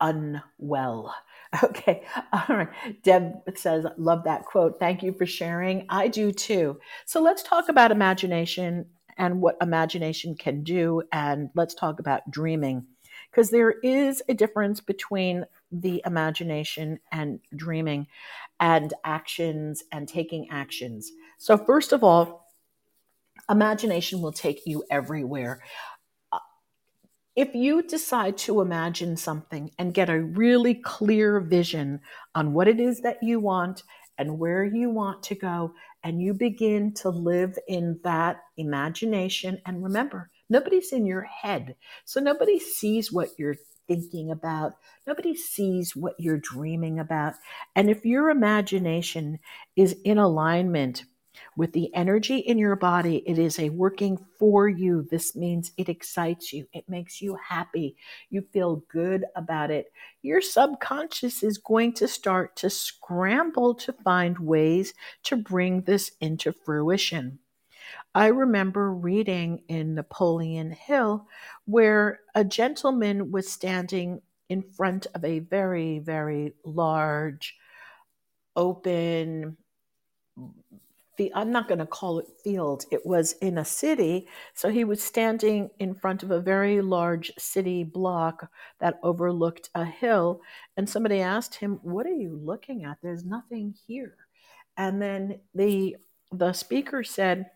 unwell. 0.00 1.14
Okay. 1.64 2.04
All 2.32 2.56
right. 2.56 2.68
Deb 3.02 3.32
says, 3.56 3.84
love 3.98 4.22
that 4.24 4.44
quote. 4.44 4.78
Thank 4.78 5.02
you 5.02 5.12
for 5.12 5.26
sharing. 5.26 5.84
I 5.88 6.06
do 6.06 6.30
too. 6.30 6.78
So 7.06 7.20
let's 7.20 7.42
talk 7.42 7.68
about 7.68 7.90
imagination 7.90 8.86
and 9.18 9.40
what 9.40 9.56
imagination 9.60 10.36
can 10.36 10.62
do. 10.62 11.02
And 11.12 11.50
let's 11.56 11.74
talk 11.74 11.98
about 11.98 12.30
dreaming 12.30 12.86
because 13.30 13.50
there 13.50 13.72
is 13.82 14.22
a 14.28 14.34
difference 14.34 14.80
between 14.80 15.44
the 15.72 16.02
imagination 16.06 16.98
and 17.12 17.40
dreaming 17.54 18.06
and 18.58 18.92
actions 19.04 19.84
and 19.92 20.08
taking 20.08 20.48
actions. 20.50 21.12
So, 21.38 21.56
first 21.56 21.92
of 21.92 22.02
all, 22.02 22.46
imagination 23.48 24.20
will 24.20 24.32
take 24.32 24.66
you 24.66 24.84
everywhere 24.90 25.62
if 27.36 27.54
you 27.54 27.82
decide 27.82 28.36
to 28.38 28.60
imagine 28.60 29.16
something 29.16 29.70
and 29.78 29.94
get 29.94 30.10
a 30.10 30.20
really 30.20 30.74
clear 30.74 31.40
vision 31.40 32.00
on 32.34 32.52
what 32.52 32.68
it 32.68 32.80
is 32.80 33.00
that 33.00 33.22
you 33.22 33.40
want 33.40 33.82
and 34.18 34.38
where 34.38 34.64
you 34.64 34.90
want 34.90 35.22
to 35.22 35.34
go, 35.34 35.72
and 36.02 36.20
you 36.20 36.34
begin 36.34 36.92
to 36.94 37.08
live 37.10 37.58
in 37.68 37.98
that 38.04 38.40
imagination, 38.56 39.60
and 39.66 39.82
remember, 39.82 40.30
nobody's 40.48 40.92
in 40.92 41.06
your 41.06 41.22
head. 41.22 41.76
So 42.04 42.20
nobody 42.20 42.58
sees 42.58 43.12
what 43.12 43.30
you're 43.38 43.56
thinking 43.86 44.30
about, 44.30 44.74
nobody 45.06 45.34
sees 45.34 45.96
what 45.96 46.14
you're 46.18 46.38
dreaming 46.38 46.98
about. 46.98 47.34
And 47.74 47.90
if 47.90 48.04
your 48.04 48.30
imagination 48.30 49.38
is 49.76 49.96
in 50.04 50.18
alignment 50.18 51.04
with 51.56 51.72
the 51.72 51.94
energy 51.94 52.38
in 52.38 52.58
your 52.58 52.76
body, 52.76 53.22
it 53.26 53.38
is 53.38 53.58
a 53.58 53.70
working 53.70 54.18
for 54.38 54.68
you. 54.68 55.06
This 55.10 55.34
means 55.36 55.72
it 55.76 55.88
excites 55.88 56.52
you, 56.52 56.66
it 56.72 56.88
makes 56.88 57.20
you 57.20 57.36
happy, 57.36 57.96
you 58.30 58.42
feel 58.52 58.82
good 58.88 59.24
about 59.36 59.70
it. 59.70 59.92
Your 60.22 60.40
subconscious 60.40 61.42
is 61.42 61.58
going 61.58 61.94
to 61.94 62.08
start 62.08 62.56
to 62.56 62.70
scramble 62.70 63.74
to 63.74 63.92
find 63.92 64.38
ways 64.38 64.94
to 65.24 65.36
bring 65.36 65.82
this 65.82 66.12
into 66.20 66.52
fruition. 66.52 67.38
I 68.14 68.26
remember 68.28 68.92
reading 68.92 69.62
in 69.68 69.94
Napoleon 69.94 70.72
Hill 70.72 71.26
where 71.64 72.20
a 72.34 72.44
gentleman 72.44 73.30
was 73.30 73.50
standing 73.50 74.20
in 74.48 74.62
front 74.62 75.06
of 75.14 75.24
a 75.24 75.38
very, 75.38 76.00
very 76.00 76.54
large, 76.64 77.56
open, 78.56 79.56
I'm 81.34 81.52
not 81.52 81.68
going 81.68 81.78
to 81.80 81.86
call 81.86 82.18
it 82.18 82.26
field. 82.42 82.84
It 82.90 83.04
was 83.04 83.32
in 83.34 83.58
a 83.58 83.64
city. 83.64 84.28
So 84.54 84.70
he 84.70 84.84
was 84.84 85.02
standing 85.02 85.70
in 85.78 85.94
front 85.94 86.22
of 86.22 86.30
a 86.30 86.40
very 86.40 86.80
large 86.80 87.32
city 87.38 87.84
block 87.84 88.48
that 88.80 88.98
overlooked 89.02 89.68
a 89.74 89.84
hill. 89.84 90.40
And 90.76 90.88
somebody 90.88 91.20
asked 91.20 91.56
him, 91.56 91.80
What 91.82 92.06
are 92.06 92.14
you 92.14 92.40
looking 92.42 92.84
at? 92.84 92.98
There's 93.02 93.24
nothing 93.24 93.74
here. 93.86 94.16
And 94.76 95.02
then 95.02 95.40
the 95.54 95.96
the 96.32 96.52
speaker 96.52 97.02
said 97.02 97.50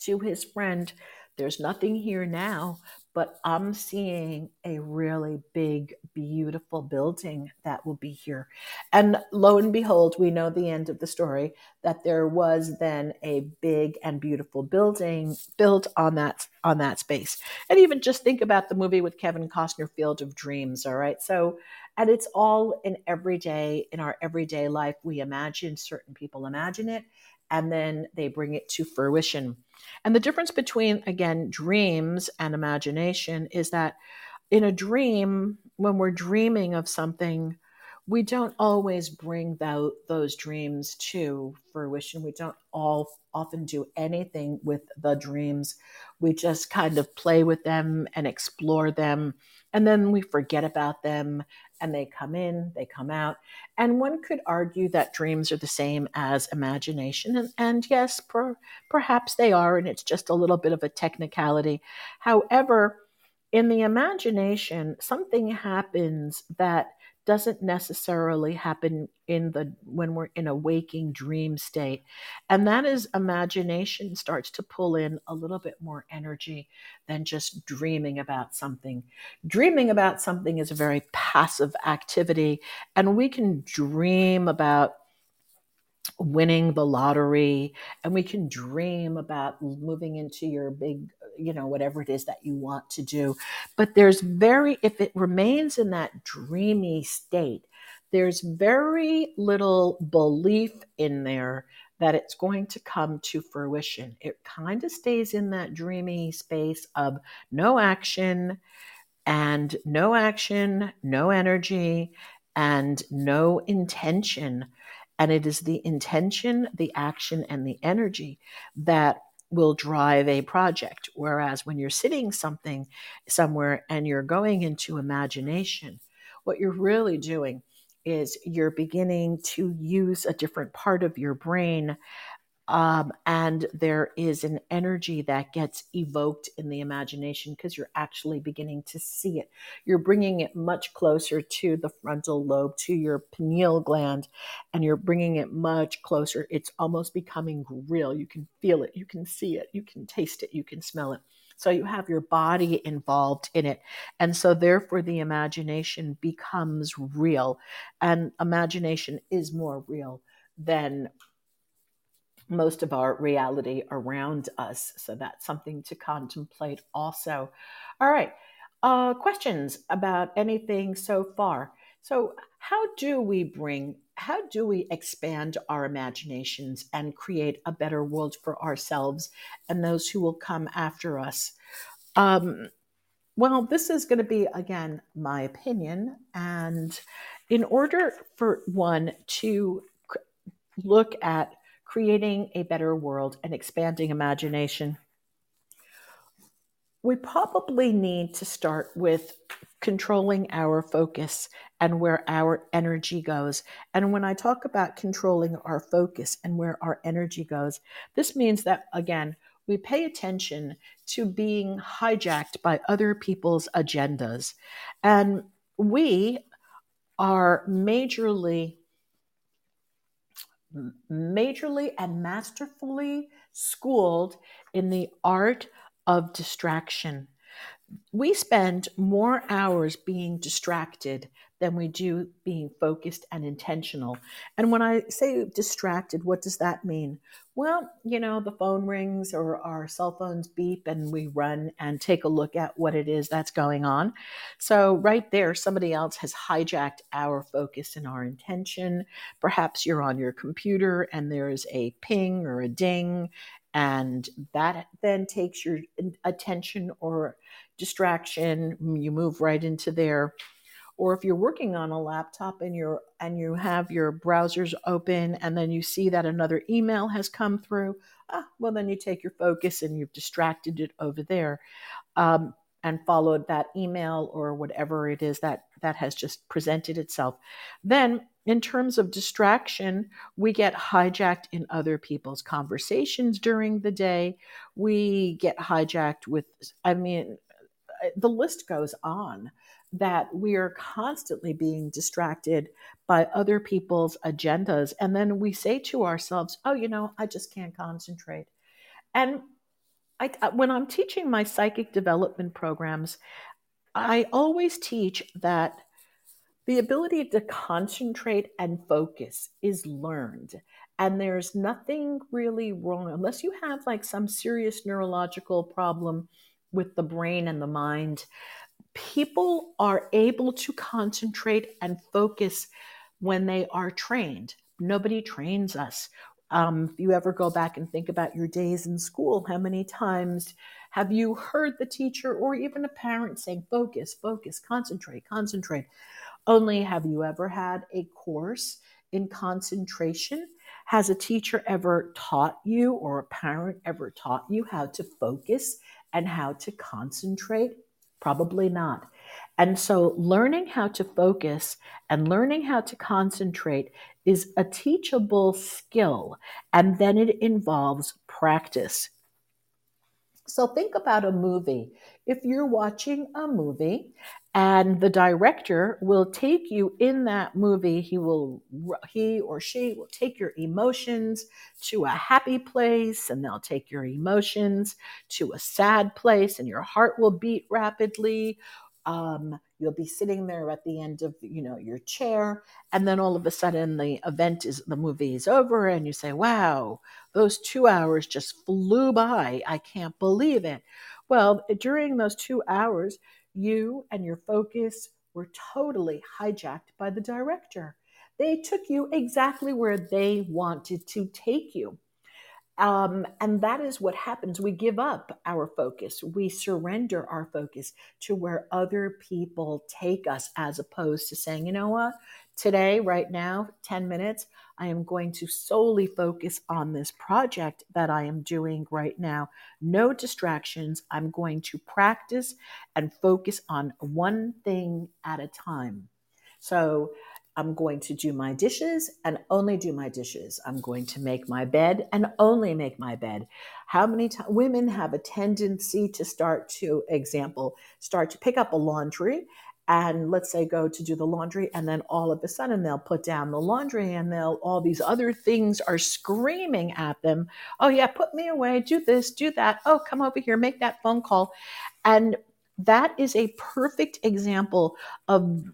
to 0.00 0.18
his 0.18 0.44
friend, 0.44 0.92
There's 1.38 1.60
nothing 1.60 1.94
here 1.94 2.26
now, 2.26 2.78
but 3.14 3.38
I'm 3.44 3.74
seeing 3.74 4.50
a 4.64 4.78
really 4.78 5.40
big, 5.52 5.94
beautiful 6.14 6.82
building 6.82 7.50
that 7.64 7.84
will 7.84 7.96
be 7.96 8.12
here. 8.12 8.48
And 8.92 9.18
lo 9.32 9.58
and 9.58 9.72
behold, 9.72 10.16
we 10.18 10.30
know 10.30 10.50
the 10.50 10.70
end 10.70 10.88
of 10.88 10.98
the 10.98 11.06
story 11.06 11.54
that 11.82 12.04
there 12.04 12.26
was 12.26 12.78
then 12.78 13.12
a 13.22 13.40
big 13.60 13.98
and 14.02 14.20
beautiful 14.20 14.62
building 14.62 15.36
built 15.58 15.86
on 15.96 16.14
that 16.14 16.46
on 16.64 16.78
that 16.78 16.98
space. 16.98 17.38
And 17.68 17.78
even 17.78 18.00
just 18.00 18.22
think 18.22 18.40
about 18.40 18.68
the 18.68 18.74
movie 18.74 19.00
with 19.00 19.18
Kevin 19.18 19.48
Costner, 19.48 19.90
Field 19.90 20.22
of 20.22 20.34
Dreams. 20.34 20.86
All 20.86 20.96
right, 20.96 21.20
so 21.20 21.58
and 21.98 22.08
it's 22.08 22.28
all 22.34 22.80
in 22.84 22.96
everyday 23.06 23.86
in 23.92 24.00
our 24.00 24.16
everyday 24.22 24.68
life. 24.68 24.96
We 25.02 25.20
imagine 25.20 25.76
certain 25.76 26.14
people 26.14 26.46
imagine 26.46 26.88
it, 26.88 27.04
and 27.52 27.70
then 27.70 28.08
they 28.14 28.26
bring 28.26 28.54
it 28.54 28.68
to 28.70 28.84
fruition. 28.84 29.56
And 30.04 30.16
the 30.16 30.20
difference 30.20 30.50
between, 30.50 31.04
again, 31.06 31.50
dreams 31.50 32.30
and 32.40 32.54
imagination 32.54 33.46
is 33.52 33.70
that 33.70 33.94
in 34.50 34.64
a 34.64 34.72
dream, 34.72 35.58
when 35.76 35.98
we're 35.98 36.10
dreaming 36.10 36.74
of 36.74 36.88
something, 36.88 37.56
we 38.08 38.22
don't 38.22 38.54
always 38.58 39.08
bring 39.08 39.56
those 40.08 40.34
dreams 40.36 40.96
to 40.96 41.54
fruition. 41.72 42.22
We 42.22 42.32
don't 42.32 42.56
all 42.72 43.08
often 43.32 43.64
do 43.64 43.86
anything 43.96 44.58
with 44.64 44.82
the 45.00 45.14
dreams. 45.14 45.76
We 46.20 46.32
just 46.32 46.70
kind 46.70 46.98
of 46.98 47.14
play 47.14 47.44
with 47.44 47.62
them 47.64 48.08
and 48.14 48.26
explore 48.26 48.90
them, 48.90 49.34
and 49.72 49.86
then 49.86 50.12
we 50.12 50.20
forget 50.20 50.64
about 50.64 51.02
them 51.02 51.42
and 51.80 51.94
they 51.94 52.06
come 52.06 52.34
in, 52.34 52.72
they 52.74 52.86
come 52.86 53.10
out. 53.10 53.36
And 53.76 53.98
one 53.98 54.22
could 54.22 54.40
argue 54.46 54.88
that 54.90 55.14
dreams 55.14 55.50
are 55.50 55.56
the 55.56 55.66
same 55.66 56.08
as 56.14 56.48
imagination. 56.52 57.36
And, 57.36 57.50
and 57.58 57.90
yes, 57.90 58.20
per, 58.20 58.56
perhaps 58.88 59.34
they 59.34 59.52
are, 59.52 59.78
and 59.78 59.88
it's 59.88 60.02
just 60.04 60.28
a 60.28 60.34
little 60.34 60.58
bit 60.58 60.72
of 60.72 60.82
a 60.82 60.88
technicality. 60.88 61.82
However, 62.20 62.98
in 63.50 63.68
the 63.68 63.82
imagination, 63.82 64.96
something 65.00 65.48
happens 65.50 66.44
that 66.58 66.92
doesn't 67.24 67.62
necessarily 67.62 68.54
happen 68.54 69.08
in 69.28 69.52
the 69.52 69.72
when 69.84 70.14
we're 70.14 70.28
in 70.34 70.48
a 70.48 70.54
waking 70.54 71.12
dream 71.12 71.56
state. 71.56 72.04
And 72.50 72.66
that 72.66 72.84
is 72.84 73.08
imagination 73.14 74.16
starts 74.16 74.50
to 74.52 74.62
pull 74.62 74.96
in 74.96 75.20
a 75.26 75.34
little 75.34 75.58
bit 75.58 75.76
more 75.80 76.04
energy 76.10 76.68
than 77.06 77.24
just 77.24 77.64
dreaming 77.64 78.18
about 78.18 78.54
something. 78.54 79.02
Dreaming 79.46 79.90
about 79.90 80.20
something 80.20 80.58
is 80.58 80.70
a 80.70 80.76
very 80.76 81.02
passive 81.12 81.74
activity 81.86 82.60
and 82.96 83.16
we 83.16 83.28
can 83.28 83.62
dream 83.64 84.48
about 84.48 84.94
winning 86.18 86.72
the 86.72 86.84
lottery 86.84 87.74
and 88.02 88.12
we 88.12 88.22
can 88.22 88.48
dream 88.48 89.16
about 89.16 89.62
moving 89.62 90.16
into 90.16 90.46
your 90.46 90.70
big 90.70 91.08
you 91.38 91.52
know 91.52 91.66
whatever 91.66 92.02
it 92.02 92.08
is 92.08 92.24
that 92.26 92.38
you 92.42 92.54
want 92.54 92.88
to 92.90 93.02
do. 93.02 93.36
But 93.76 93.94
there's 93.94 94.20
very 94.20 94.78
if 94.82 95.00
it 95.00 95.12
remains 95.14 95.78
in 95.78 95.90
that 95.90 96.24
dreamy 96.24 97.02
state 97.04 97.62
there's 98.12 98.42
very 98.42 99.32
little 99.38 99.98
belief 100.10 100.72
in 100.98 101.24
there 101.24 101.66
that 101.98 102.14
it's 102.14 102.34
going 102.34 102.66
to 102.66 102.80
come 102.80 103.20
to 103.20 103.40
fruition. 103.40 104.16
It 104.20 104.38
kind 104.44 104.84
of 104.84 104.92
stays 104.92 105.34
in 105.34 105.50
that 105.50 105.74
dreamy 105.74 106.30
space 106.32 106.86
of 106.94 107.18
no 107.50 107.78
action 107.78 108.58
and 109.24 109.74
no 109.84 110.14
action 110.14 110.92
no 111.02 111.30
energy 111.30 112.12
and 112.56 113.02
no 113.10 113.60
intention. 113.60 114.66
And 115.18 115.30
it 115.30 115.46
is 115.46 115.60
the 115.60 115.80
intention, 115.84 116.68
the 116.74 116.92
action, 116.94 117.44
and 117.48 117.66
the 117.66 117.78
energy 117.82 118.40
that 118.76 119.18
will 119.52 119.74
drive 119.74 120.28
a 120.28 120.42
project. 120.42 121.08
Whereas 121.14 121.66
when 121.66 121.78
you're 121.78 121.90
sitting 121.90 122.32
something 122.32 122.88
somewhere 123.28 123.84
and 123.90 124.06
you're 124.06 124.22
going 124.22 124.62
into 124.62 124.98
imagination, 124.98 126.00
what 126.44 126.58
you're 126.58 126.72
really 126.72 127.18
doing 127.18 127.62
is 128.04 128.36
you're 128.44 128.70
beginning 128.72 129.40
to 129.44 129.76
use 129.78 130.26
a 130.26 130.32
different 130.32 130.72
part 130.72 131.04
of 131.04 131.18
your 131.18 131.34
brain 131.34 131.96
um, 132.68 133.12
and 133.26 133.66
there 133.74 134.10
is 134.16 134.44
an 134.44 134.60
energy 134.70 135.22
that 135.22 135.52
gets 135.52 135.84
evoked 135.94 136.48
in 136.56 136.68
the 136.68 136.80
imagination 136.80 137.54
because 137.54 137.76
you're 137.76 137.90
actually 137.94 138.38
beginning 138.38 138.84
to 138.84 138.98
see 139.00 139.40
it. 139.40 139.50
You're 139.84 139.98
bringing 139.98 140.40
it 140.40 140.54
much 140.54 140.94
closer 140.94 141.42
to 141.42 141.76
the 141.76 141.90
frontal 142.02 142.44
lobe, 142.44 142.76
to 142.78 142.94
your 142.94 143.18
pineal 143.18 143.80
gland, 143.80 144.28
and 144.72 144.84
you're 144.84 144.96
bringing 144.96 145.36
it 145.36 145.52
much 145.52 146.02
closer. 146.02 146.46
It's 146.50 146.70
almost 146.78 147.14
becoming 147.14 147.64
real. 147.88 148.14
You 148.14 148.26
can 148.26 148.46
feel 148.60 148.84
it, 148.84 148.92
you 148.94 149.06
can 149.06 149.26
see 149.26 149.56
it, 149.56 149.68
you 149.72 149.82
can 149.82 150.06
taste 150.06 150.42
it, 150.42 150.50
you 150.52 150.62
can 150.62 150.80
smell 150.82 151.12
it. 151.14 151.20
So 151.56 151.70
you 151.70 151.84
have 151.84 152.08
your 152.08 152.22
body 152.22 152.80
involved 152.84 153.50
in 153.54 153.66
it. 153.66 153.82
And 154.18 154.36
so, 154.36 154.54
therefore, 154.54 155.02
the 155.02 155.20
imagination 155.20 156.16
becomes 156.20 156.94
real. 156.98 157.58
And 158.00 158.32
imagination 158.40 159.20
is 159.30 159.52
more 159.52 159.84
real 159.86 160.22
than 160.58 161.08
most 162.52 162.82
of 162.82 162.92
our 162.92 163.16
reality 163.20 163.82
around 163.90 164.48
us. 164.58 164.92
So 164.96 165.14
that's 165.14 165.44
something 165.44 165.82
to 165.84 165.94
contemplate 165.94 166.80
also. 166.94 167.50
All 168.00 168.10
right. 168.10 168.32
Uh, 168.82 169.14
questions 169.14 169.78
about 169.90 170.32
anything 170.36 170.94
so 170.94 171.24
far? 171.36 171.72
So, 172.02 172.34
how 172.58 172.94
do 172.96 173.20
we 173.20 173.44
bring, 173.44 173.96
how 174.16 174.46
do 174.48 174.66
we 174.66 174.86
expand 174.90 175.56
our 175.68 175.84
imaginations 175.84 176.86
and 176.92 177.14
create 177.14 177.60
a 177.64 177.72
better 177.72 178.04
world 178.04 178.36
for 178.42 178.60
ourselves 178.62 179.30
and 179.68 179.84
those 179.84 180.08
who 180.08 180.20
will 180.20 180.34
come 180.34 180.68
after 180.74 181.18
us? 181.18 181.52
Um, 182.16 182.68
well, 183.36 183.62
this 183.62 183.88
is 183.88 184.04
going 184.04 184.18
to 184.18 184.24
be, 184.24 184.46
again, 184.54 185.00
my 185.14 185.42
opinion. 185.42 186.16
And 186.34 186.98
in 187.48 187.64
order 187.64 188.12
for 188.36 188.62
one 188.66 189.12
to 189.26 189.82
look 190.84 191.14
at 191.22 191.54
creating 191.92 192.48
a 192.54 192.62
better 192.62 192.96
world 192.96 193.36
and 193.44 193.52
expanding 193.52 194.08
imagination, 194.08 194.96
we 197.02 197.14
probably 197.14 197.92
need 197.92 198.32
to 198.32 198.46
start 198.46 198.90
with 198.94 199.34
controlling 199.82 200.50
our 200.52 200.80
focus 200.80 201.50
and 201.82 202.00
where 202.00 202.24
our 202.28 202.64
energy 202.72 203.20
goes. 203.20 203.62
And 203.92 204.10
when 204.10 204.24
I 204.24 204.32
talk 204.32 204.64
about 204.64 204.96
controlling 204.96 205.56
our 205.66 205.80
focus 205.80 206.38
and 206.42 206.56
where 206.56 206.78
our 206.82 206.98
energy 207.04 207.44
goes, 207.44 207.80
this 208.14 208.34
means 208.34 208.62
that, 208.62 208.84
again, 208.94 209.36
we 209.66 209.76
pay 209.76 210.06
attention 210.06 210.76
to 211.08 211.26
being 211.26 211.78
hijacked 211.78 212.62
by 212.62 212.80
other 212.88 213.14
people's 213.14 213.68
agendas. 213.76 214.54
And 215.02 215.42
we 215.76 216.38
are 217.18 217.66
majorly 217.68 218.76
majorly 221.10 221.92
and 221.98 222.22
masterfully 222.22 223.28
schooled 223.52 224.36
in 224.72 224.90
the 224.90 225.08
art 225.24 225.68
of 226.06 226.32
distraction. 226.32 227.28
We 228.12 228.34
spend 228.34 228.88
more 228.96 229.44
hours 229.48 229.96
being 229.96 230.38
distracted 230.38 231.28
than 231.62 231.76
we 231.76 231.86
do 231.86 232.28
being 232.44 232.68
focused 232.80 233.24
and 233.30 233.44
intentional. 233.44 234.18
And 234.58 234.72
when 234.72 234.82
I 234.82 235.04
say 235.08 235.44
distracted, 235.44 236.24
what 236.24 236.42
does 236.42 236.56
that 236.58 236.84
mean? 236.84 237.20
Well, 237.54 237.88
you 238.02 238.18
know, 238.18 238.40
the 238.40 238.50
phone 238.50 238.84
rings 238.84 239.32
or 239.32 239.58
our 239.58 239.86
cell 239.86 240.16
phones 240.18 240.48
beep 240.48 240.88
and 240.88 241.12
we 241.12 241.28
run 241.28 241.70
and 241.78 242.00
take 242.00 242.24
a 242.24 242.28
look 242.28 242.56
at 242.56 242.76
what 242.76 242.96
it 242.96 243.08
is 243.08 243.28
that's 243.28 243.52
going 243.52 243.84
on. 243.84 244.12
So, 244.58 244.96
right 244.96 245.30
there, 245.30 245.54
somebody 245.54 245.92
else 245.92 246.16
has 246.16 246.34
hijacked 246.34 247.02
our 247.12 247.44
focus 247.44 247.94
and 247.94 248.08
our 248.08 248.24
intention. 248.24 249.04
Perhaps 249.40 249.86
you're 249.86 250.02
on 250.02 250.18
your 250.18 250.32
computer 250.32 251.08
and 251.12 251.30
there's 251.30 251.64
a 251.70 251.94
ping 252.00 252.44
or 252.44 252.60
a 252.60 252.68
ding, 252.68 253.28
and 253.74 254.28
that 254.52 254.86
then 255.02 255.26
takes 255.26 255.64
your 255.64 255.80
attention 256.24 256.90
or 257.00 257.36
distraction. 257.78 258.76
You 259.00 259.10
move 259.10 259.40
right 259.40 259.62
into 259.62 259.90
there 259.90 260.34
or 261.02 261.14
if 261.14 261.24
you're 261.24 261.34
working 261.34 261.74
on 261.74 261.90
a 261.90 262.00
laptop 262.00 262.60
and 262.60 262.74
you're 262.76 263.00
and 263.20 263.38
you 263.38 263.54
have 263.54 263.90
your 263.90 264.12
browsers 264.12 264.74
open 264.86 265.34
and 265.36 265.56
then 265.56 265.70
you 265.70 265.82
see 265.82 266.08
that 266.08 266.26
another 266.26 266.62
email 266.68 267.08
has 267.08 267.28
come 267.28 267.58
through 267.58 267.96
ah, 268.30 268.44
well 268.58 268.72
then 268.72 268.88
you 268.88 268.96
take 268.96 269.22
your 269.22 269.32
focus 269.38 269.82
and 269.82 269.98
you've 269.98 270.12
distracted 270.12 270.80
it 270.80 270.92
over 271.00 271.22
there 271.22 271.60
um, 272.16 272.54
and 272.84 273.00
followed 273.06 273.46
that 273.48 273.66
email 273.76 274.30
or 274.32 274.54
whatever 274.54 275.08
it 275.08 275.22
is 275.22 275.40
that 275.40 275.64
that 275.82 275.96
has 275.96 276.14
just 276.14 276.48
presented 276.48 276.98
itself 276.98 277.36
then 277.84 278.20
in 278.46 278.60
terms 278.60 278.98
of 278.98 279.10
distraction 279.10 280.08
we 280.36 280.52
get 280.52 280.74
hijacked 280.74 281.44
in 281.52 281.66
other 281.70 281.98
people's 281.98 282.42
conversations 282.42 283.38
during 283.38 283.80
the 283.80 283.92
day 283.92 284.36
we 284.74 285.34
get 285.34 285.56
hijacked 285.58 286.26
with 286.26 286.46
i 286.84 286.94
mean 286.94 287.36
the 288.16 288.28
list 288.28 288.66
goes 288.68 288.94
on 289.02 289.50
that 289.92 290.34
we 290.34 290.54
are 290.54 290.70
constantly 290.70 291.52
being 291.52 291.90
distracted 291.90 292.68
by 293.06 293.26
other 293.34 293.60
people's 293.60 294.16
agendas. 294.24 294.94
And 295.00 295.14
then 295.14 295.38
we 295.38 295.52
say 295.52 295.78
to 295.80 296.04
ourselves, 296.04 296.58
oh, 296.64 296.72
you 296.72 296.88
know, 296.88 297.12
I 297.18 297.26
just 297.26 297.54
can't 297.54 297.76
concentrate. 297.76 298.46
And 299.14 299.40
I, 300.18 300.30
when 300.54 300.70
I'm 300.70 300.86
teaching 300.86 301.28
my 301.28 301.42
psychic 301.42 301.92
development 301.92 302.54
programs, 302.54 303.18
I 303.94 304.26
always 304.32 304.78
teach 304.78 305.22
that 305.40 305.78
the 306.66 306.78
ability 306.78 307.26
to 307.26 307.40
concentrate 307.40 308.50
and 308.58 308.78
focus 308.88 309.50
is 309.62 309.84
learned. 309.84 310.54
And 310.98 311.20
there's 311.20 311.54
nothing 311.54 312.20
really 312.30 312.72
wrong 312.72 313.10
unless 313.12 313.42
you 313.42 313.52
have 313.62 313.86
like 313.86 314.04
some 314.04 314.28
serious 314.28 314.86
neurological 314.86 315.64
problem 315.64 316.28
with 316.70 316.94
the 316.94 317.02
brain 317.02 317.48
and 317.48 317.60
the 317.60 317.66
mind 317.66 318.24
people 318.94 319.74
are 319.78 320.08
able 320.12 320.52
to 320.52 320.72
concentrate 320.72 321.76
and 321.80 321.98
focus 322.12 322.68
when 323.20 323.46
they 323.46 323.66
are 323.70 323.90
trained. 323.90 324.54
Nobody 324.80 325.22
trains 325.22 325.76
us. 325.76 326.08
Um, 326.50 326.90
if 326.92 327.00
you 327.00 327.12
ever 327.12 327.32
go 327.32 327.50
back 327.50 327.76
and 327.76 327.90
think 327.90 328.08
about 328.08 328.36
your 328.36 328.48
days 328.48 328.86
in 328.86 328.98
school, 328.98 329.44
how 329.48 329.58
many 329.58 329.84
times 329.84 330.54
have 330.92 331.10
you 331.10 331.34
heard 331.34 331.72
the 331.78 331.86
teacher 331.86 332.34
or 332.34 332.54
even 332.54 332.84
a 332.84 332.88
parent 332.88 333.38
saying, 333.38 333.66
focus, 333.70 334.12
focus, 334.12 334.60
concentrate, 334.60 335.24
concentrate? 335.26 335.86
Only 336.46 336.82
have 336.82 337.06
you 337.06 337.24
ever 337.24 337.48
had 337.48 337.86
a 337.94 338.04
course 338.14 338.76
in 339.10 339.26
concentration? 339.28 340.48
Has 340.84 341.08
a 341.08 341.14
teacher 341.14 341.64
ever 341.66 342.12
taught 342.14 342.58
you 342.66 342.92
or 342.92 343.20
a 343.20 343.24
parent 343.24 343.78
ever 343.86 344.10
taught 344.10 344.44
you 344.50 344.64
how 344.70 344.84
to 344.84 345.02
focus 345.18 345.78
and 346.12 346.28
how 346.28 346.52
to 346.52 346.70
concentrate? 346.72 347.72
Probably 348.20 348.68
not. 348.68 349.08
And 349.56 349.78
so, 349.78 350.14
learning 350.18 350.66
how 350.66 350.88
to 350.88 351.04
focus 351.04 351.78
and 352.10 352.28
learning 352.28 352.64
how 352.64 352.82
to 352.82 352.96
concentrate 352.96 353.92
is 354.26 354.52
a 354.58 354.64
teachable 354.64 355.54
skill, 355.54 356.36
and 356.74 356.98
then 356.98 357.16
it 357.16 357.40
involves 357.40 358.12
practice. 358.26 359.08
So 360.52 360.66
think 360.66 360.94
about 360.94 361.24
a 361.24 361.32
movie. 361.32 361.92
If 362.26 362.44
you're 362.44 362.66
watching 362.66 363.26
a 363.34 363.46
movie 363.46 364.12
and 364.54 365.00
the 365.00 365.08
director 365.08 365.98
will 366.02 366.26
take 366.30 366.70
you 366.70 366.94
in 366.98 367.24
that 367.24 367.56
movie, 367.56 368.02
he 368.02 368.18
will 368.18 368.62
he 369.08 369.40
or 369.40 369.60
she 369.60 369.94
will 369.96 370.08
take 370.12 370.38
your 370.38 370.52
emotions 370.58 371.46
to 371.82 372.04
a 372.04 372.10
happy 372.10 372.58
place 372.58 373.30
and 373.30 373.42
they'll 373.42 373.60
take 373.60 373.90
your 373.90 374.04
emotions 374.04 374.96
to 375.30 375.52
a 375.52 375.58
sad 375.58 376.14
place 376.14 376.58
and 376.58 376.68
your 376.68 376.82
heart 376.82 377.18
will 377.18 377.30
beat 377.30 377.66
rapidly. 377.70 378.58
Um, 379.04 379.58
you'll 379.78 379.92
be 379.92 380.06
sitting 380.06 380.46
there 380.46 380.70
at 380.70 380.84
the 380.84 381.00
end 381.02 381.22
of 381.22 381.34
you 381.40 381.60
know 381.60 381.76
your 381.76 381.98
chair 381.98 382.62
and 382.92 383.06
then 383.06 383.18
all 383.18 383.34
of 383.34 383.44
a 383.46 383.50
sudden 383.50 383.96
the 383.96 384.20
event 384.24 384.64
is 384.64 384.82
the 384.86 384.96
movie 384.96 385.34
is 385.34 385.48
over 385.48 385.88
and 385.88 386.06
you 386.06 386.12
say 386.12 386.32
wow 386.32 387.00
those 387.34 387.58
two 387.58 387.88
hours 387.88 388.26
just 388.26 388.64
flew 388.64 389.12
by. 389.12 389.60
I 389.66 389.78
can't 389.78 390.16
believe 390.20 390.64
it. 390.64 390.82
Well 391.28 391.64
during 391.80 392.16
those 392.16 392.36
two 392.36 392.62
hours 392.68 393.18
you 393.54 394.06
and 394.12 394.24
your 394.24 394.36
focus 394.46 395.08
were 395.34 395.50
totally 395.74 396.22
hijacked 396.38 396.92
by 396.98 397.10
the 397.10 397.20
director. 397.20 397.96
They 398.38 398.58
took 398.58 398.82
you 398.88 399.08
exactly 399.12 399.72
where 399.72 399.98
they 399.98 400.46
wanted 400.48 401.06
to 401.08 401.26
take 401.26 401.74
you 401.74 401.98
um, 402.78 403.26
and 403.40 403.60
that 403.60 403.80
is 403.80 404.00
what 404.00 404.14
happens. 404.14 404.60
We 404.60 404.72
give 404.72 404.98
up 404.98 405.38
our 405.44 405.66
focus. 405.66 406.22
We 406.22 406.48
surrender 406.48 407.28
our 407.28 407.48
focus 407.52 407.92
to 408.20 408.34
where 408.34 408.66
other 408.72 409.18
people 409.20 409.84
take 409.88 410.26
us, 410.26 410.50
as 410.56 410.78
opposed 410.78 411.28
to 411.28 411.36
saying, 411.36 411.66
you 411.66 411.72
know 411.72 411.90
what, 411.90 412.14
today, 412.56 412.98
right 413.00 413.30
now, 413.30 413.68
10 413.82 414.08
minutes, 414.08 414.46
I 414.78 414.86
am 414.86 415.04
going 415.04 415.32
to 415.32 415.46
solely 415.46 416.06
focus 416.06 416.60
on 416.68 416.92
this 416.92 417.12
project 417.12 417.84
that 417.94 418.08
I 418.08 418.24
am 418.24 418.42
doing 418.42 418.86
right 418.90 419.18
now. 419.18 419.50
No 419.80 420.14
distractions. 420.14 421.02
I'm 421.10 421.30
going 421.30 421.60
to 421.62 421.78
practice 421.78 422.54
and 422.96 423.12
focus 423.12 423.60
on 423.68 423.92
one 424.00 424.54
thing 424.64 425.08
at 425.24 425.40
a 425.40 425.48
time. 425.48 426.08
So, 426.58 427.10
I'm 427.56 427.74
going 427.74 428.00
to 428.00 428.14
do 428.14 428.32
my 428.32 428.52
dishes 428.54 429.10
and 429.24 429.38
only 429.50 429.76
do 429.76 429.92
my 429.92 430.08
dishes. 430.08 430.58
I'm 430.66 430.80
going 430.80 431.06
to 431.06 431.20
make 431.20 431.48
my 431.48 431.64
bed 431.64 432.08
and 432.12 432.26
only 432.38 432.74
make 432.74 432.98
my 432.98 433.14
bed. 433.14 433.46
How 433.86 434.06
many 434.06 434.28
times 434.28 434.48
women 434.50 434.88
have 434.88 435.12
a 435.12 435.18
tendency 435.18 436.08
to 436.08 436.24
start 436.24 436.68
to, 436.80 437.02
example, 437.08 437.76
start 437.98 438.30
to 438.30 438.38
pick 438.38 438.56
up 438.56 438.72
a 438.72 438.76
laundry 438.76 439.46
and 439.88 440.30
let's 440.30 440.50
say 440.50 440.64
go 440.64 440.88
to 440.88 441.02
do 441.02 441.16
the 441.16 441.26
laundry 441.26 441.68
and 441.74 441.86
then 441.88 442.02
all 442.08 442.30
of 442.30 442.40
a 442.44 442.48
sudden 442.48 442.82
they'll 442.82 442.98
put 442.98 443.24
down 443.24 443.50
the 443.50 443.60
laundry 443.60 444.14
and 444.14 444.32
they'll 444.32 444.58
all 444.62 444.80
these 444.80 445.00
other 445.00 445.32
things 445.32 445.80
are 445.80 445.98
screaming 445.98 446.92
at 446.92 447.20
them. 447.22 447.48
Oh 447.80 447.88
yeah 447.88 448.06
put 448.06 448.32
me 448.32 448.48
away. 448.48 448.80
Do 448.80 449.04
this 449.04 449.32
do 449.32 449.50
that. 449.52 449.80
Oh 449.84 450.00
come 450.08 450.22
over 450.22 450.38
here. 450.40 450.56
Make 450.56 450.80
that 450.80 451.02
phone 451.02 451.20
call. 451.20 451.52
And 452.04 452.36
that 452.78 453.12
is 453.18 453.36
a 453.36 453.54
perfect 453.58 454.20
example 454.22 454.96
of 455.28 455.64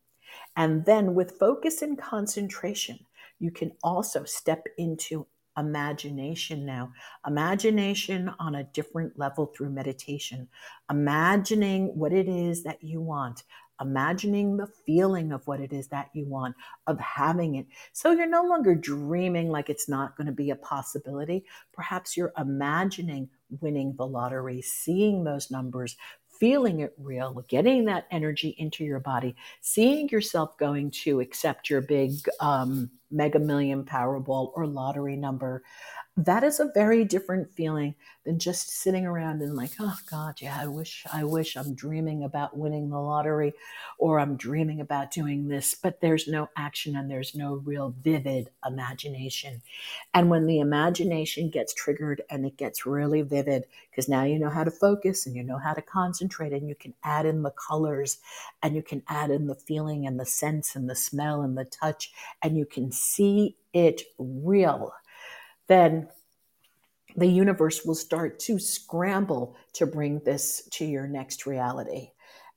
And 0.56 0.84
then 0.84 1.14
with 1.14 1.38
focus 1.38 1.80
and 1.80 1.96
concentration, 1.96 2.98
you 3.38 3.52
can 3.52 3.70
also 3.84 4.24
step 4.24 4.64
into 4.78 5.28
imagination 5.56 6.64
now. 6.64 6.92
Imagination 7.26 8.32
on 8.38 8.56
a 8.56 8.64
different 8.64 9.18
level 9.18 9.46
through 9.46 9.70
meditation. 9.70 10.48
Imagining 10.90 11.96
what 11.96 12.12
it 12.12 12.28
is 12.28 12.62
that 12.64 12.82
you 12.82 13.00
want. 13.00 13.44
Imagining 13.80 14.56
the 14.56 14.68
feeling 14.86 15.32
of 15.32 15.44
what 15.46 15.60
it 15.60 15.72
is 15.72 15.88
that 15.88 16.08
you 16.14 16.26
want, 16.26 16.54
of 16.86 16.98
having 17.00 17.56
it. 17.56 17.66
So 17.92 18.12
you're 18.12 18.26
no 18.26 18.44
longer 18.44 18.74
dreaming 18.74 19.50
like 19.50 19.68
it's 19.68 19.88
not 19.88 20.16
going 20.16 20.28
to 20.28 20.32
be 20.32 20.50
a 20.50 20.56
possibility. 20.56 21.44
Perhaps 21.72 22.16
you're 22.16 22.32
imagining 22.38 23.28
winning 23.60 23.94
the 23.96 24.06
lottery, 24.06 24.62
seeing 24.62 25.24
those 25.24 25.50
numbers, 25.50 25.96
feeling 26.38 26.80
it 26.80 26.94
real, 26.98 27.44
getting 27.48 27.84
that 27.86 28.06
energy 28.10 28.54
into 28.58 28.84
your 28.84 29.00
body, 29.00 29.36
seeing 29.60 30.08
yourself 30.08 30.56
going 30.58 30.90
to 30.90 31.20
accept 31.20 31.70
your 31.70 31.80
big 31.80 32.12
um, 32.40 32.90
mega 33.10 33.38
million 33.38 33.84
Powerball 33.84 34.50
or 34.54 34.66
lottery 34.66 35.16
number, 35.16 35.62
that 36.16 36.44
is 36.44 36.60
a 36.60 36.70
very 36.72 37.04
different 37.04 37.52
feeling 37.52 37.96
than 38.24 38.38
just 38.38 38.70
sitting 38.70 39.04
around 39.04 39.42
and 39.42 39.56
like, 39.56 39.72
oh 39.80 39.96
God, 40.08 40.40
yeah, 40.40 40.56
I 40.60 40.68
wish, 40.68 41.04
I 41.12 41.24
wish 41.24 41.56
I'm 41.56 41.74
dreaming 41.74 42.22
about 42.22 42.56
winning 42.56 42.88
the 42.88 43.00
lottery 43.00 43.52
or 43.98 44.20
I'm 44.20 44.36
dreaming 44.36 44.80
about 44.80 45.10
doing 45.10 45.48
this, 45.48 45.74
but 45.74 46.00
there's 46.00 46.28
no 46.28 46.48
action 46.56 46.94
and 46.94 47.10
there's 47.10 47.34
no 47.34 47.54
real 47.54 47.94
vivid 48.00 48.50
imagination. 48.64 49.60
And 50.14 50.30
when 50.30 50.46
the 50.46 50.60
imagination 50.60 51.50
gets 51.50 51.74
triggered 51.74 52.22
and 52.30 52.46
it 52.46 52.56
gets 52.56 52.86
really 52.86 53.22
vivid, 53.22 53.64
because 53.90 54.08
now 54.08 54.22
you 54.22 54.38
know 54.38 54.50
how 54.50 54.62
to 54.62 54.70
focus 54.70 55.26
and 55.26 55.34
you 55.34 55.42
know 55.42 55.58
how 55.58 55.74
to 55.74 55.82
concentrate 55.82 56.52
and 56.52 56.68
you 56.68 56.76
can 56.76 56.94
add 57.02 57.26
in 57.26 57.42
the 57.42 57.50
colors 57.50 58.18
and 58.62 58.76
you 58.76 58.82
can 58.82 59.02
add 59.08 59.30
in 59.30 59.48
the 59.48 59.56
feeling 59.56 60.06
and 60.06 60.20
the 60.20 60.26
sense 60.26 60.76
and 60.76 60.88
the 60.88 60.94
smell 60.94 61.42
and 61.42 61.58
the 61.58 61.64
touch 61.64 62.12
and 62.40 62.56
you 62.56 62.64
can 62.64 62.92
see 62.92 63.56
it 63.72 64.02
real 64.18 64.92
then 65.68 66.08
the 67.16 67.28
universe 67.28 67.84
will 67.84 67.94
start 67.94 68.38
to 68.40 68.58
scramble 68.58 69.56
to 69.74 69.86
bring 69.86 70.20
this 70.20 70.68
to 70.72 70.84
your 70.84 71.06
next 71.06 71.46
reality. 71.46 72.10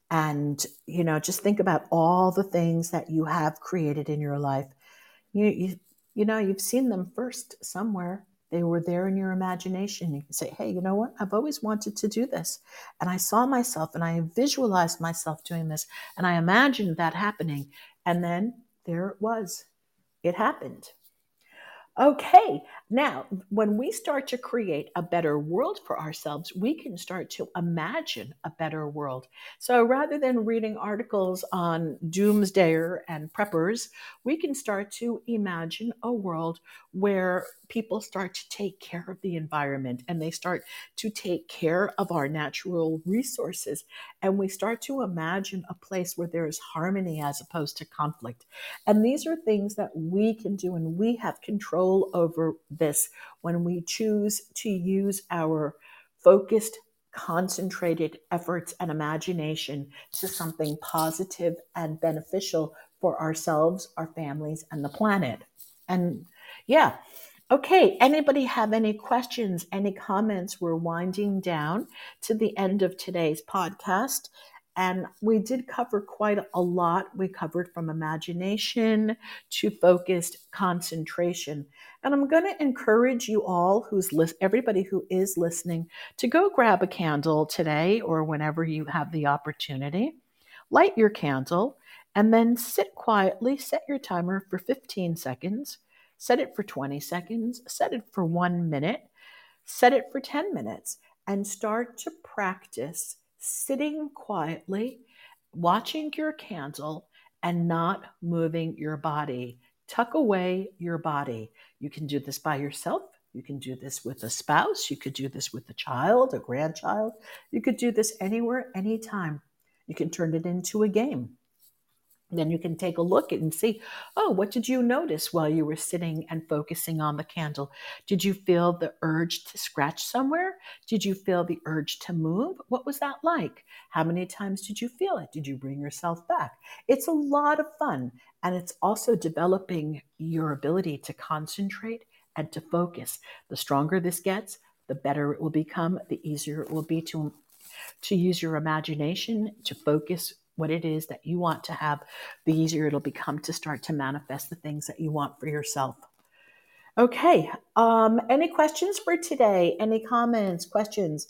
And, 0.09 0.63
you 0.85 1.03
know, 1.03 1.19
just 1.19 1.41
think 1.41 1.59
about 1.59 1.85
all 1.91 2.31
the 2.31 2.43
things 2.43 2.91
that 2.91 3.09
you 3.09 3.25
have 3.25 3.59
created 3.59 4.09
in 4.09 4.21
your 4.21 4.39
life. 4.39 4.67
You, 5.33 5.47
you, 5.47 5.79
you 6.15 6.25
know, 6.25 6.39
you've 6.39 6.61
seen 6.61 6.89
them 6.89 7.11
first 7.15 7.63
somewhere. 7.63 8.25
They 8.49 8.63
were 8.63 8.81
there 8.81 9.09
in 9.09 9.17
your 9.17 9.31
imagination. 9.31 10.15
You 10.15 10.23
can 10.23 10.33
say, 10.33 10.55
hey, 10.57 10.71
you 10.71 10.79
know 10.79 10.95
what? 10.95 11.13
I've 11.19 11.33
always 11.33 11.61
wanted 11.61 11.97
to 11.97 12.07
do 12.07 12.25
this. 12.25 12.59
And 13.01 13.09
I 13.09 13.17
saw 13.17 13.45
myself 13.45 13.93
and 13.93 14.03
I 14.03 14.21
visualized 14.33 15.01
myself 15.01 15.43
doing 15.43 15.67
this 15.67 15.85
and 16.17 16.25
I 16.25 16.37
imagined 16.37 16.95
that 16.97 17.13
happening. 17.13 17.69
And 18.05 18.23
then 18.23 18.53
there 18.85 19.09
it 19.09 19.17
was. 19.19 19.65
It 20.23 20.35
happened. 20.35 20.89
Okay, 21.99 22.61
now 22.89 23.25
when 23.49 23.77
we 23.77 23.91
start 23.91 24.27
to 24.27 24.37
create 24.37 24.89
a 24.95 25.01
better 25.01 25.37
world 25.37 25.79
for 25.85 25.99
ourselves, 25.99 26.53
we 26.55 26.73
can 26.73 26.97
start 26.97 27.29
to 27.31 27.49
imagine 27.55 28.33
a 28.43 28.49
better 28.49 28.87
world. 28.87 29.27
So 29.59 29.83
rather 29.83 30.17
than 30.17 30.45
reading 30.45 30.77
articles 30.77 31.43
on 31.51 31.97
doomsdayer 32.09 32.99
and 33.07 33.31
preppers, 33.33 33.89
we 34.23 34.37
can 34.37 34.55
start 34.55 34.91
to 34.93 35.21
imagine 35.27 35.91
a 36.03 36.13
world 36.13 36.59
where 36.91 37.45
people 37.69 37.99
start 37.99 38.33
to 38.33 38.49
take 38.49 38.79
care 38.79 39.05
of 39.07 39.19
the 39.21 39.35
environment 39.35 40.03
and 40.07 40.21
they 40.21 40.31
start 40.31 40.63
to 40.95 41.09
take 41.09 41.47
care 41.49 41.93
of 41.99 42.11
our 42.11 42.29
natural 42.29 43.01
resources. 43.05 43.83
And 44.21 44.37
we 44.37 44.47
start 44.47 44.81
to 44.83 45.01
imagine 45.01 45.65
a 45.69 45.73
place 45.73 46.17
where 46.17 46.27
there 46.27 46.47
is 46.47 46.59
harmony 46.59 47.21
as 47.21 47.41
opposed 47.41 47.77
to 47.77 47.85
conflict. 47.85 48.45
And 48.85 49.03
these 49.03 49.27
are 49.27 49.35
things 49.35 49.75
that 49.75 49.91
we 49.95 50.33
can 50.33 50.55
do, 50.55 50.75
and 50.75 50.97
we 50.97 51.17
have 51.17 51.41
control 51.41 52.09
over 52.13 52.55
this 52.77 53.09
when 53.41 53.63
we 53.63 53.81
choose 53.81 54.41
to 54.55 54.69
use 54.69 55.21
our 55.31 55.75
focused, 56.19 56.77
concentrated 57.11 58.19
efforts 58.31 58.73
and 58.79 58.91
imagination 58.91 59.87
to 60.11 60.27
something 60.27 60.77
positive 60.81 61.55
and 61.75 61.99
beneficial 61.99 62.75
for 62.99 63.19
ourselves, 63.21 63.89
our 63.97 64.07
families, 64.07 64.65
and 64.71 64.83
the 64.83 64.89
planet. 64.89 65.43
And 65.87 66.25
yeah, 66.65 66.97
Okay, 67.49 67.95
anybody 68.01 68.43
have 68.43 68.73
any 68.73 68.93
questions, 68.93 69.67
any 69.71 69.93
comments? 69.93 70.59
We're 70.59 70.75
winding 70.75 71.39
down 71.39 71.87
to 72.23 72.33
the 72.33 72.55
end 72.57 72.81
of 72.81 72.97
today's 72.97 73.41
podcast. 73.41 74.27
And 74.77 75.05
we 75.21 75.39
did 75.39 75.67
cover 75.67 75.99
quite 75.99 76.39
a 76.53 76.61
lot. 76.61 77.07
We 77.17 77.27
covered 77.27 77.73
from 77.73 77.89
imagination 77.89 79.17
to 79.49 79.69
focused 79.69 80.49
concentration. 80.51 81.65
And 82.03 82.13
I'm 82.13 82.27
going 82.27 82.45
to 82.45 82.61
encourage 82.61 83.27
you 83.27 83.43
all, 83.45 83.87
who's 83.89 84.13
li- 84.13 84.31
everybody 84.39 84.83
who 84.83 85.05
is 85.09 85.35
listening, 85.35 85.89
to 86.17 86.27
go 86.27 86.49
grab 86.49 86.81
a 86.83 86.87
candle 86.87 87.45
today 87.45 87.99
or 88.01 88.23
whenever 88.23 88.63
you 88.63 88.85
have 88.85 89.11
the 89.11 89.25
opportunity. 89.25 90.13
Light 90.69 90.97
your 90.97 91.09
candle 91.09 91.77
and 92.15 92.33
then 92.33 92.55
sit 92.55 92.95
quietly. 92.95 93.57
Set 93.57 93.81
your 93.89 93.99
timer 93.99 94.45
for 94.49 94.57
15 94.57 95.17
seconds 95.17 95.79
set 96.17 96.39
it 96.39 96.55
for 96.55 96.63
20 96.63 96.99
seconds, 96.99 97.61
set 97.67 97.93
it 97.93 98.03
for 98.11 98.25
one 98.25 98.69
minute, 98.69 99.09
set 99.65 99.93
it 99.93 100.05
for 100.11 100.19
10 100.19 100.53
minutes, 100.53 100.97
and 101.27 101.45
start 101.45 101.97
to 101.99 102.11
practice 102.23 103.17
sitting 103.39 104.09
quietly, 104.13 104.99
watching 105.53 106.11
your 106.15 106.33
candle, 106.33 107.07
and 107.43 107.67
not 107.67 108.05
moving 108.21 108.77
your 108.77 108.97
body. 108.97 109.59
Tuck 109.87 110.15
away 110.15 110.71
your 110.79 110.97
body. 110.97 111.51
You 111.79 111.89
can 111.89 112.07
do 112.07 112.19
this 112.19 112.39
by 112.39 112.57
yourself. 112.57 113.03
You 113.33 113.43
can 113.43 113.59
do 113.59 113.75
this 113.75 114.03
with 114.03 114.23
a 114.23 114.29
spouse. 114.29 114.89
You 114.89 114.97
could 114.97 115.13
do 115.13 115.29
this 115.29 115.53
with 115.53 115.69
a 115.69 115.73
child, 115.73 116.33
a 116.33 116.39
grandchild. 116.39 117.13
You 117.51 117.61
could 117.61 117.77
do 117.77 117.91
this 117.91 118.17
anywhere, 118.19 118.71
anytime. 118.75 119.41
You 119.85 119.95
can 119.95 120.09
turn 120.09 120.33
it 120.33 120.45
into 120.45 120.83
a 120.83 120.89
game. 120.89 121.37
Then 122.29 122.51
you 122.51 122.59
can 122.59 122.75
take 122.75 122.97
a 122.97 123.01
look 123.01 123.31
and 123.31 123.53
see, 123.53 123.81
oh, 124.17 124.31
what 124.31 124.51
did 124.51 124.67
you 124.67 124.83
notice 124.83 125.31
while 125.31 125.47
you 125.47 125.65
were 125.65 125.77
sitting 125.77 126.25
and 126.29 126.47
focusing 126.49 126.99
on 126.99 127.15
the 127.15 127.23
candle? 127.23 127.71
Did 128.05 128.23
you 128.23 128.33
feel 128.33 128.73
the 128.73 128.93
urge 129.01 129.45
to 129.45 129.57
scratch 129.57 130.03
somewhere? 130.03 130.55
Did 130.87 131.05
you 131.05 131.15
feel 131.15 131.45
the 131.45 131.59
urge 131.65 131.99
to 131.99 132.13
move? 132.13 132.57
What 132.67 132.85
was 132.85 132.99
that 132.99 133.15
like? 133.23 133.63
How 133.91 134.03
many 134.03 134.25
times 134.25 134.67
did 134.67 134.81
you 134.81 134.89
feel 134.89 135.17
it? 135.17 135.31
Did 135.31 135.47
you 135.47 135.55
bring 135.55 135.79
yourself 135.79 136.27
back? 136.27 136.51
It's 136.89 137.07
a 137.07 137.11
lot 137.11 137.61
of 137.61 137.67
fun. 137.79 138.11
And 138.43 138.55
it's 138.55 138.73
also 138.81 139.15
developing 139.15 140.01
your 140.17 140.51
ability 140.51 140.97
to 140.99 141.13
concentrate 141.13 142.03
and 142.35 142.51
to 142.51 142.61
focus. 142.61 143.19
The 143.49 143.57
stronger 143.57 143.99
this 144.01 144.19
gets, 144.19 144.59
the 144.87 144.95
better 144.95 145.33
it 145.33 145.41
will 145.41 145.49
become, 145.49 145.99
the 146.09 146.19
easier 146.29 146.61
it 146.61 146.71
will 146.71 146.83
be 146.83 147.01
to, 147.03 147.33
to 148.01 148.15
use 148.15 148.41
your 148.41 148.57
imagination 148.57 149.51
to 149.63 149.75
focus 149.75 150.33
what 150.57 150.69
it 150.69 150.83
is 150.83 151.07
that 151.07 151.25
you 151.25 151.39
want 151.39 151.63
to 151.65 151.73
have, 151.73 152.03
the 152.45 152.53
easier 152.53 152.87
it'll 152.87 152.99
become 152.99 153.39
to 153.39 153.53
start 153.53 153.83
to 153.83 153.93
manifest 153.93 154.49
the 154.49 154.55
things 154.55 154.87
that 154.87 154.99
you 154.99 155.11
want 155.11 155.39
for 155.39 155.47
yourself. 155.47 155.95
Okay, 156.97 157.49
um, 157.75 158.19
any 158.29 158.47
questions 158.47 158.99
for 158.99 159.15
today? 159.17 159.77
Any 159.79 159.99
comments, 159.99 160.65
questions? 160.65 161.27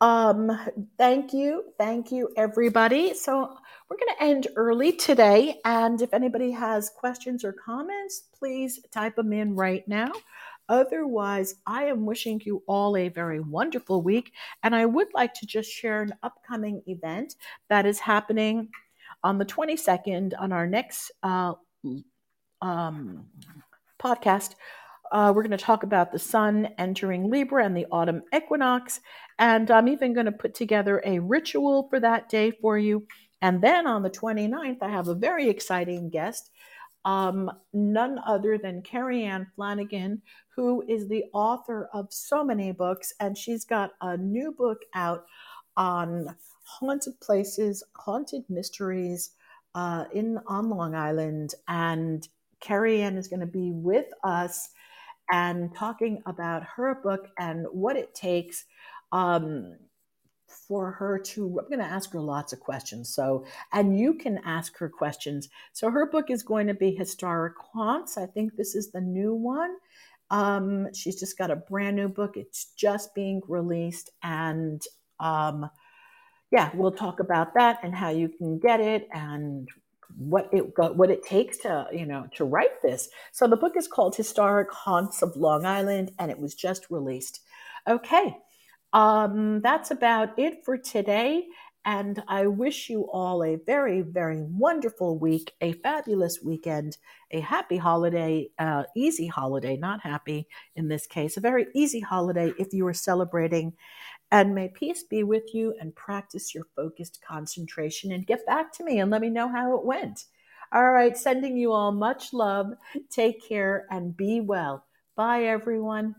Um, 0.00 0.58
thank 0.98 1.32
you, 1.32 1.64
thank 1.78 2.10
you, 2.10 2.30
everybody. 2.36 3.14
So 3.14 3.56
we're 3.90 3.96
going 3.96 4.16
to 4.16 4.22
end 4.22 4.46
early 4.54 4.92
today, 4.92 5.58
and 5.64 6.00
if 6.00 6.14
anybody 6.14 6.52
has 6.52 6.90
questions 6.90 7.44
or 7.44 7.52
comments, 7.52 8.22
please 8.38 8.78
type 8.92 9.16
them 9.16 9.32
in 9.32 9.56
right 9.56 9.86
now. 9.88 10.12
Otherwise, 10.68 11.56
I 11.66 11.86
am 11.86 12.06
wishing 12.06 12.40
you 12.44 12.62
all 12.68 12.96
a 12.96 13.08
very 13.08 13.40
wonderful 13.40 14.02
week. 14.02 14.32
And 14.62 14.72
I 14.72 14.86
would 14.86 15.08
like 15.12 15.34
to 15.34 15.46
just 15.46 15.68
share 15.68 16.00
an 16.00 16.14
upcoming 16.22 16.80
event 16.86 17.34
that 17.68 17.86
is 17.86 17.98
happening 17.98 18.68
on 19.24 19.38
the 19.38 19.44
22nd 19.44 20.32
on 20.38 20.52
our 20.52 20.68
next 20.68 21.10
uh, 21.24 21.54
um, 22.62 23.26
podcast. 24.00 24.54
Uh, 25.10 25.32
we're 25.34 25.42
going 25.42 25.50
to 25.50 25.58
talk 25.58 25.82
about 25.82 26.12
the 26.12 26.18
sun 26.20 26.68
entering 26.78 27.28
Libra 27.28 27.64
and 27.64 27.76
the 27.76 27.86
autumn 27.90 28.22
equinox. 28.32 29.00
And 29.40 29.68
I'm 29.72 29.88
even 29.88 30.14
going 30.14 30.26
to 30.26 30.32
put 30.32 30.54
together 30.54 31.02
a 31.04 31.18
ritual 31.18 31.88
for 31.90 31.98
that 31.98 32.28
day 32.28 32.52
for 32.52 32.78
you. 32.78 33.08
And 33.42 33.62
then 33.62 33.86
on 33.86 34.02
the 34.02 34.10
29th, 34.10 34.82
I 34.82 34.90
have 34.90 35.08
a 35.08 35.14
very 35.14 35.48
exciting 35.48 36.10
guest 36.10 36.50
um, 37.04 37.50
none 37.72 38.20
other 38.26 38.58
than 38.58 38.82
Kerriann 38.82 39.46
Flanagan, 39.54 40.22
who 40.54 40.84
is 40.88 41.08
the 41.08 41.24
author 41.32 41.88
of 41.94 42.12
so 42.12 42.44
many 42.44 42.72
books, 42.72 43.12
and 43.20 43.36
she's 43.36 43.64
got 43.64 43.92
a 44.00 44.16
new 44.16 44.52
book 44.52 44.78
out 44.94 45.24
on 45.76 46.36
haunted 46.64 47.18
places, 47.20 47.82
haunted 47.96 48.42
mysteries 48.48 49.30
uh, 49.74 50.04
in 50.12 50.38
on 50.46 50.68
Long 50.68 50.94
Island, 50.94 51.54
and 51.68 52.28
Kerriann 52.60 53.16
is 53.16 53.28
going 53.28 53.40
to 53.40 53.46
be 53.46 53.70
with 53.72 54.06
us 54.22 54.68
and 55.32 55.74
talking 55.74 56.22
about 56.26 56.62
her 56.64 56.96
book 57.02 57.28
and 57.38 57.66
what 57.70 57.96
it 57.96 58.14
takes. 58.14 58.66
Um, 59.12 59.76
for 60.50 60.92
her 60.92 61.18
to 61.18 61.58
i'm 61.60 61.68
going 61.68 61.78
to 61.78 61.84
ask 61.84 62.12
her 62.12 62.20
lots 62.20 62.52
of 62.52 62.60
questions 62.60 63.08
so 63.14 63.44
and 63.72 63.98
you 63.98 64.14
can 64.14 64.38
ask 64.44 64.76
her 64.78 64.88
questions. 64.88 65.48
So 65.72 65.90
her 65.90 66.06
book 66.06 66.30
is 66.30 66.42
going 66.42 66.66
to 66.66 66.74
be 66.74 66.94
historic 66.94 67.54
haunts. 67.72 68.16
I 68.16 68.26
think 68.26 68.56
this 68.56 68.74
is 68.74 68.90
the 68.90 69.00
new 69.00 69.34
one. 69.34 69.76
Um, 70.30 70.92
she's 70.94 71.18
just 71.18 71.36
got 71.36 71.50
a 71.50 71.56
brand 71.56 71.96
new 71.96 72.08
book. 72.08 72.36
It's 72.36 72.66
just 72.76 73.14
being 73.14 73.40
released 73.48 74.10
and 74.22 74.82
um, 75.18 75.68
yeah 76.50 76.70
we'll 76.74 76.92
talk 76.92 77.20
about 77.20 77.54
that 77.54 77.78
and 77.82 77.94
how 77.94 78.10
you 78.10 78.28
can 78.28 78.58
get 78.58 78.80
it 78.80 79.06
and 79.12 79.68
what 80.18 80.48
it 80.52 80.76
what 80.76 81.10
it 81.10 81.24
takes 81.24 81.58
to 81.58 81.86
you 81.92 82.06
know 82.06 82.26
to 82.34 82.44
write 82.44 82.82
this. 82.82 83.08
So 83.32 83.46
the 83.46 83.56
book 83.56 83.76
is 83.76 83.86
called 83.86 84.16
historic 84.16 84.70
haunts 84.72 85.22
of 85.22 85.36
long 85.36 85.64
island 85.64 86.12
and 86.18 86.30
it 86.30 86.38
was 86.38 86.54
just 86.54 86.90
released. 86.90 87.40
Okay 87.88 88.36
um, 88.92 89.60
that's 89.62 89.90
about 89.90 90.38
it 90.38 90.64
for 90.64 90.76
today. 90.78 91.46
And 91.84 92.22
I 92.28 92.46
wish 92.46 92.90
you 92.90 93.10
all 93.10 93.42
a 93.42 93.56
very, 93.56 94.02
very 94.02 94.42
wonderful 94.42 95.18
week, 95.18 95.54
a 95.62 95.72
fabulous 95.72 96.40
weekend, 96.44 96.98
a 97.30 97.40
happy 97.40 97.78
holiday, 97.78 98.50
uh, 98.58 98.84
easy 98.94 99.26
holiday, 99.26 99.78
not 99.78 100.02
happy 100.02 100.46
in 100.76 100.88
this 100.88 101.06
case, 101.06 101.36
a 101.38 101.40
very 101.40 101.68
easy 101.74 102.00
holiday 102.00 102.52
if 102.58 102.74
you 102.74 102.86
are 102.86 102.92
celebrating. 102.94 103.72
And 104.30 104.54
may 104.54 104.68
peace 104.68 105.04
be 105.04 105.24
with 105.24 105.54
you 105.54 105.74
and 105.80 105.94
practice 105.94 106.54
your 106.54 106.64
focused 106.76 107.20
concentration 107.26 108.12
and 108.12 108.26
get 108.26 108.46
back 108.46 108.72
to 108.74 108.84
me 108.84 109.00
and 109.00 109.10
let 109.10 109.22
me 109.22 109.30
know 109.30 109.48
how 109.48 109.76
it 109.76 109.84
went. 109.84 110.26
All 110.72 110.92
right, 110.92 111.16
sending 111.16 111.56
you 111.56 111.72
all 111.72 111.92
much 111.92 112.32
love. 112.32 112.74
Take 113.10 113.46
care 113.48 113.86
and 113.90 114.16
be 114.16 114.40
well. 114.40 114.84
Bye, 115.16 115.44
everyone. 115.44 116.14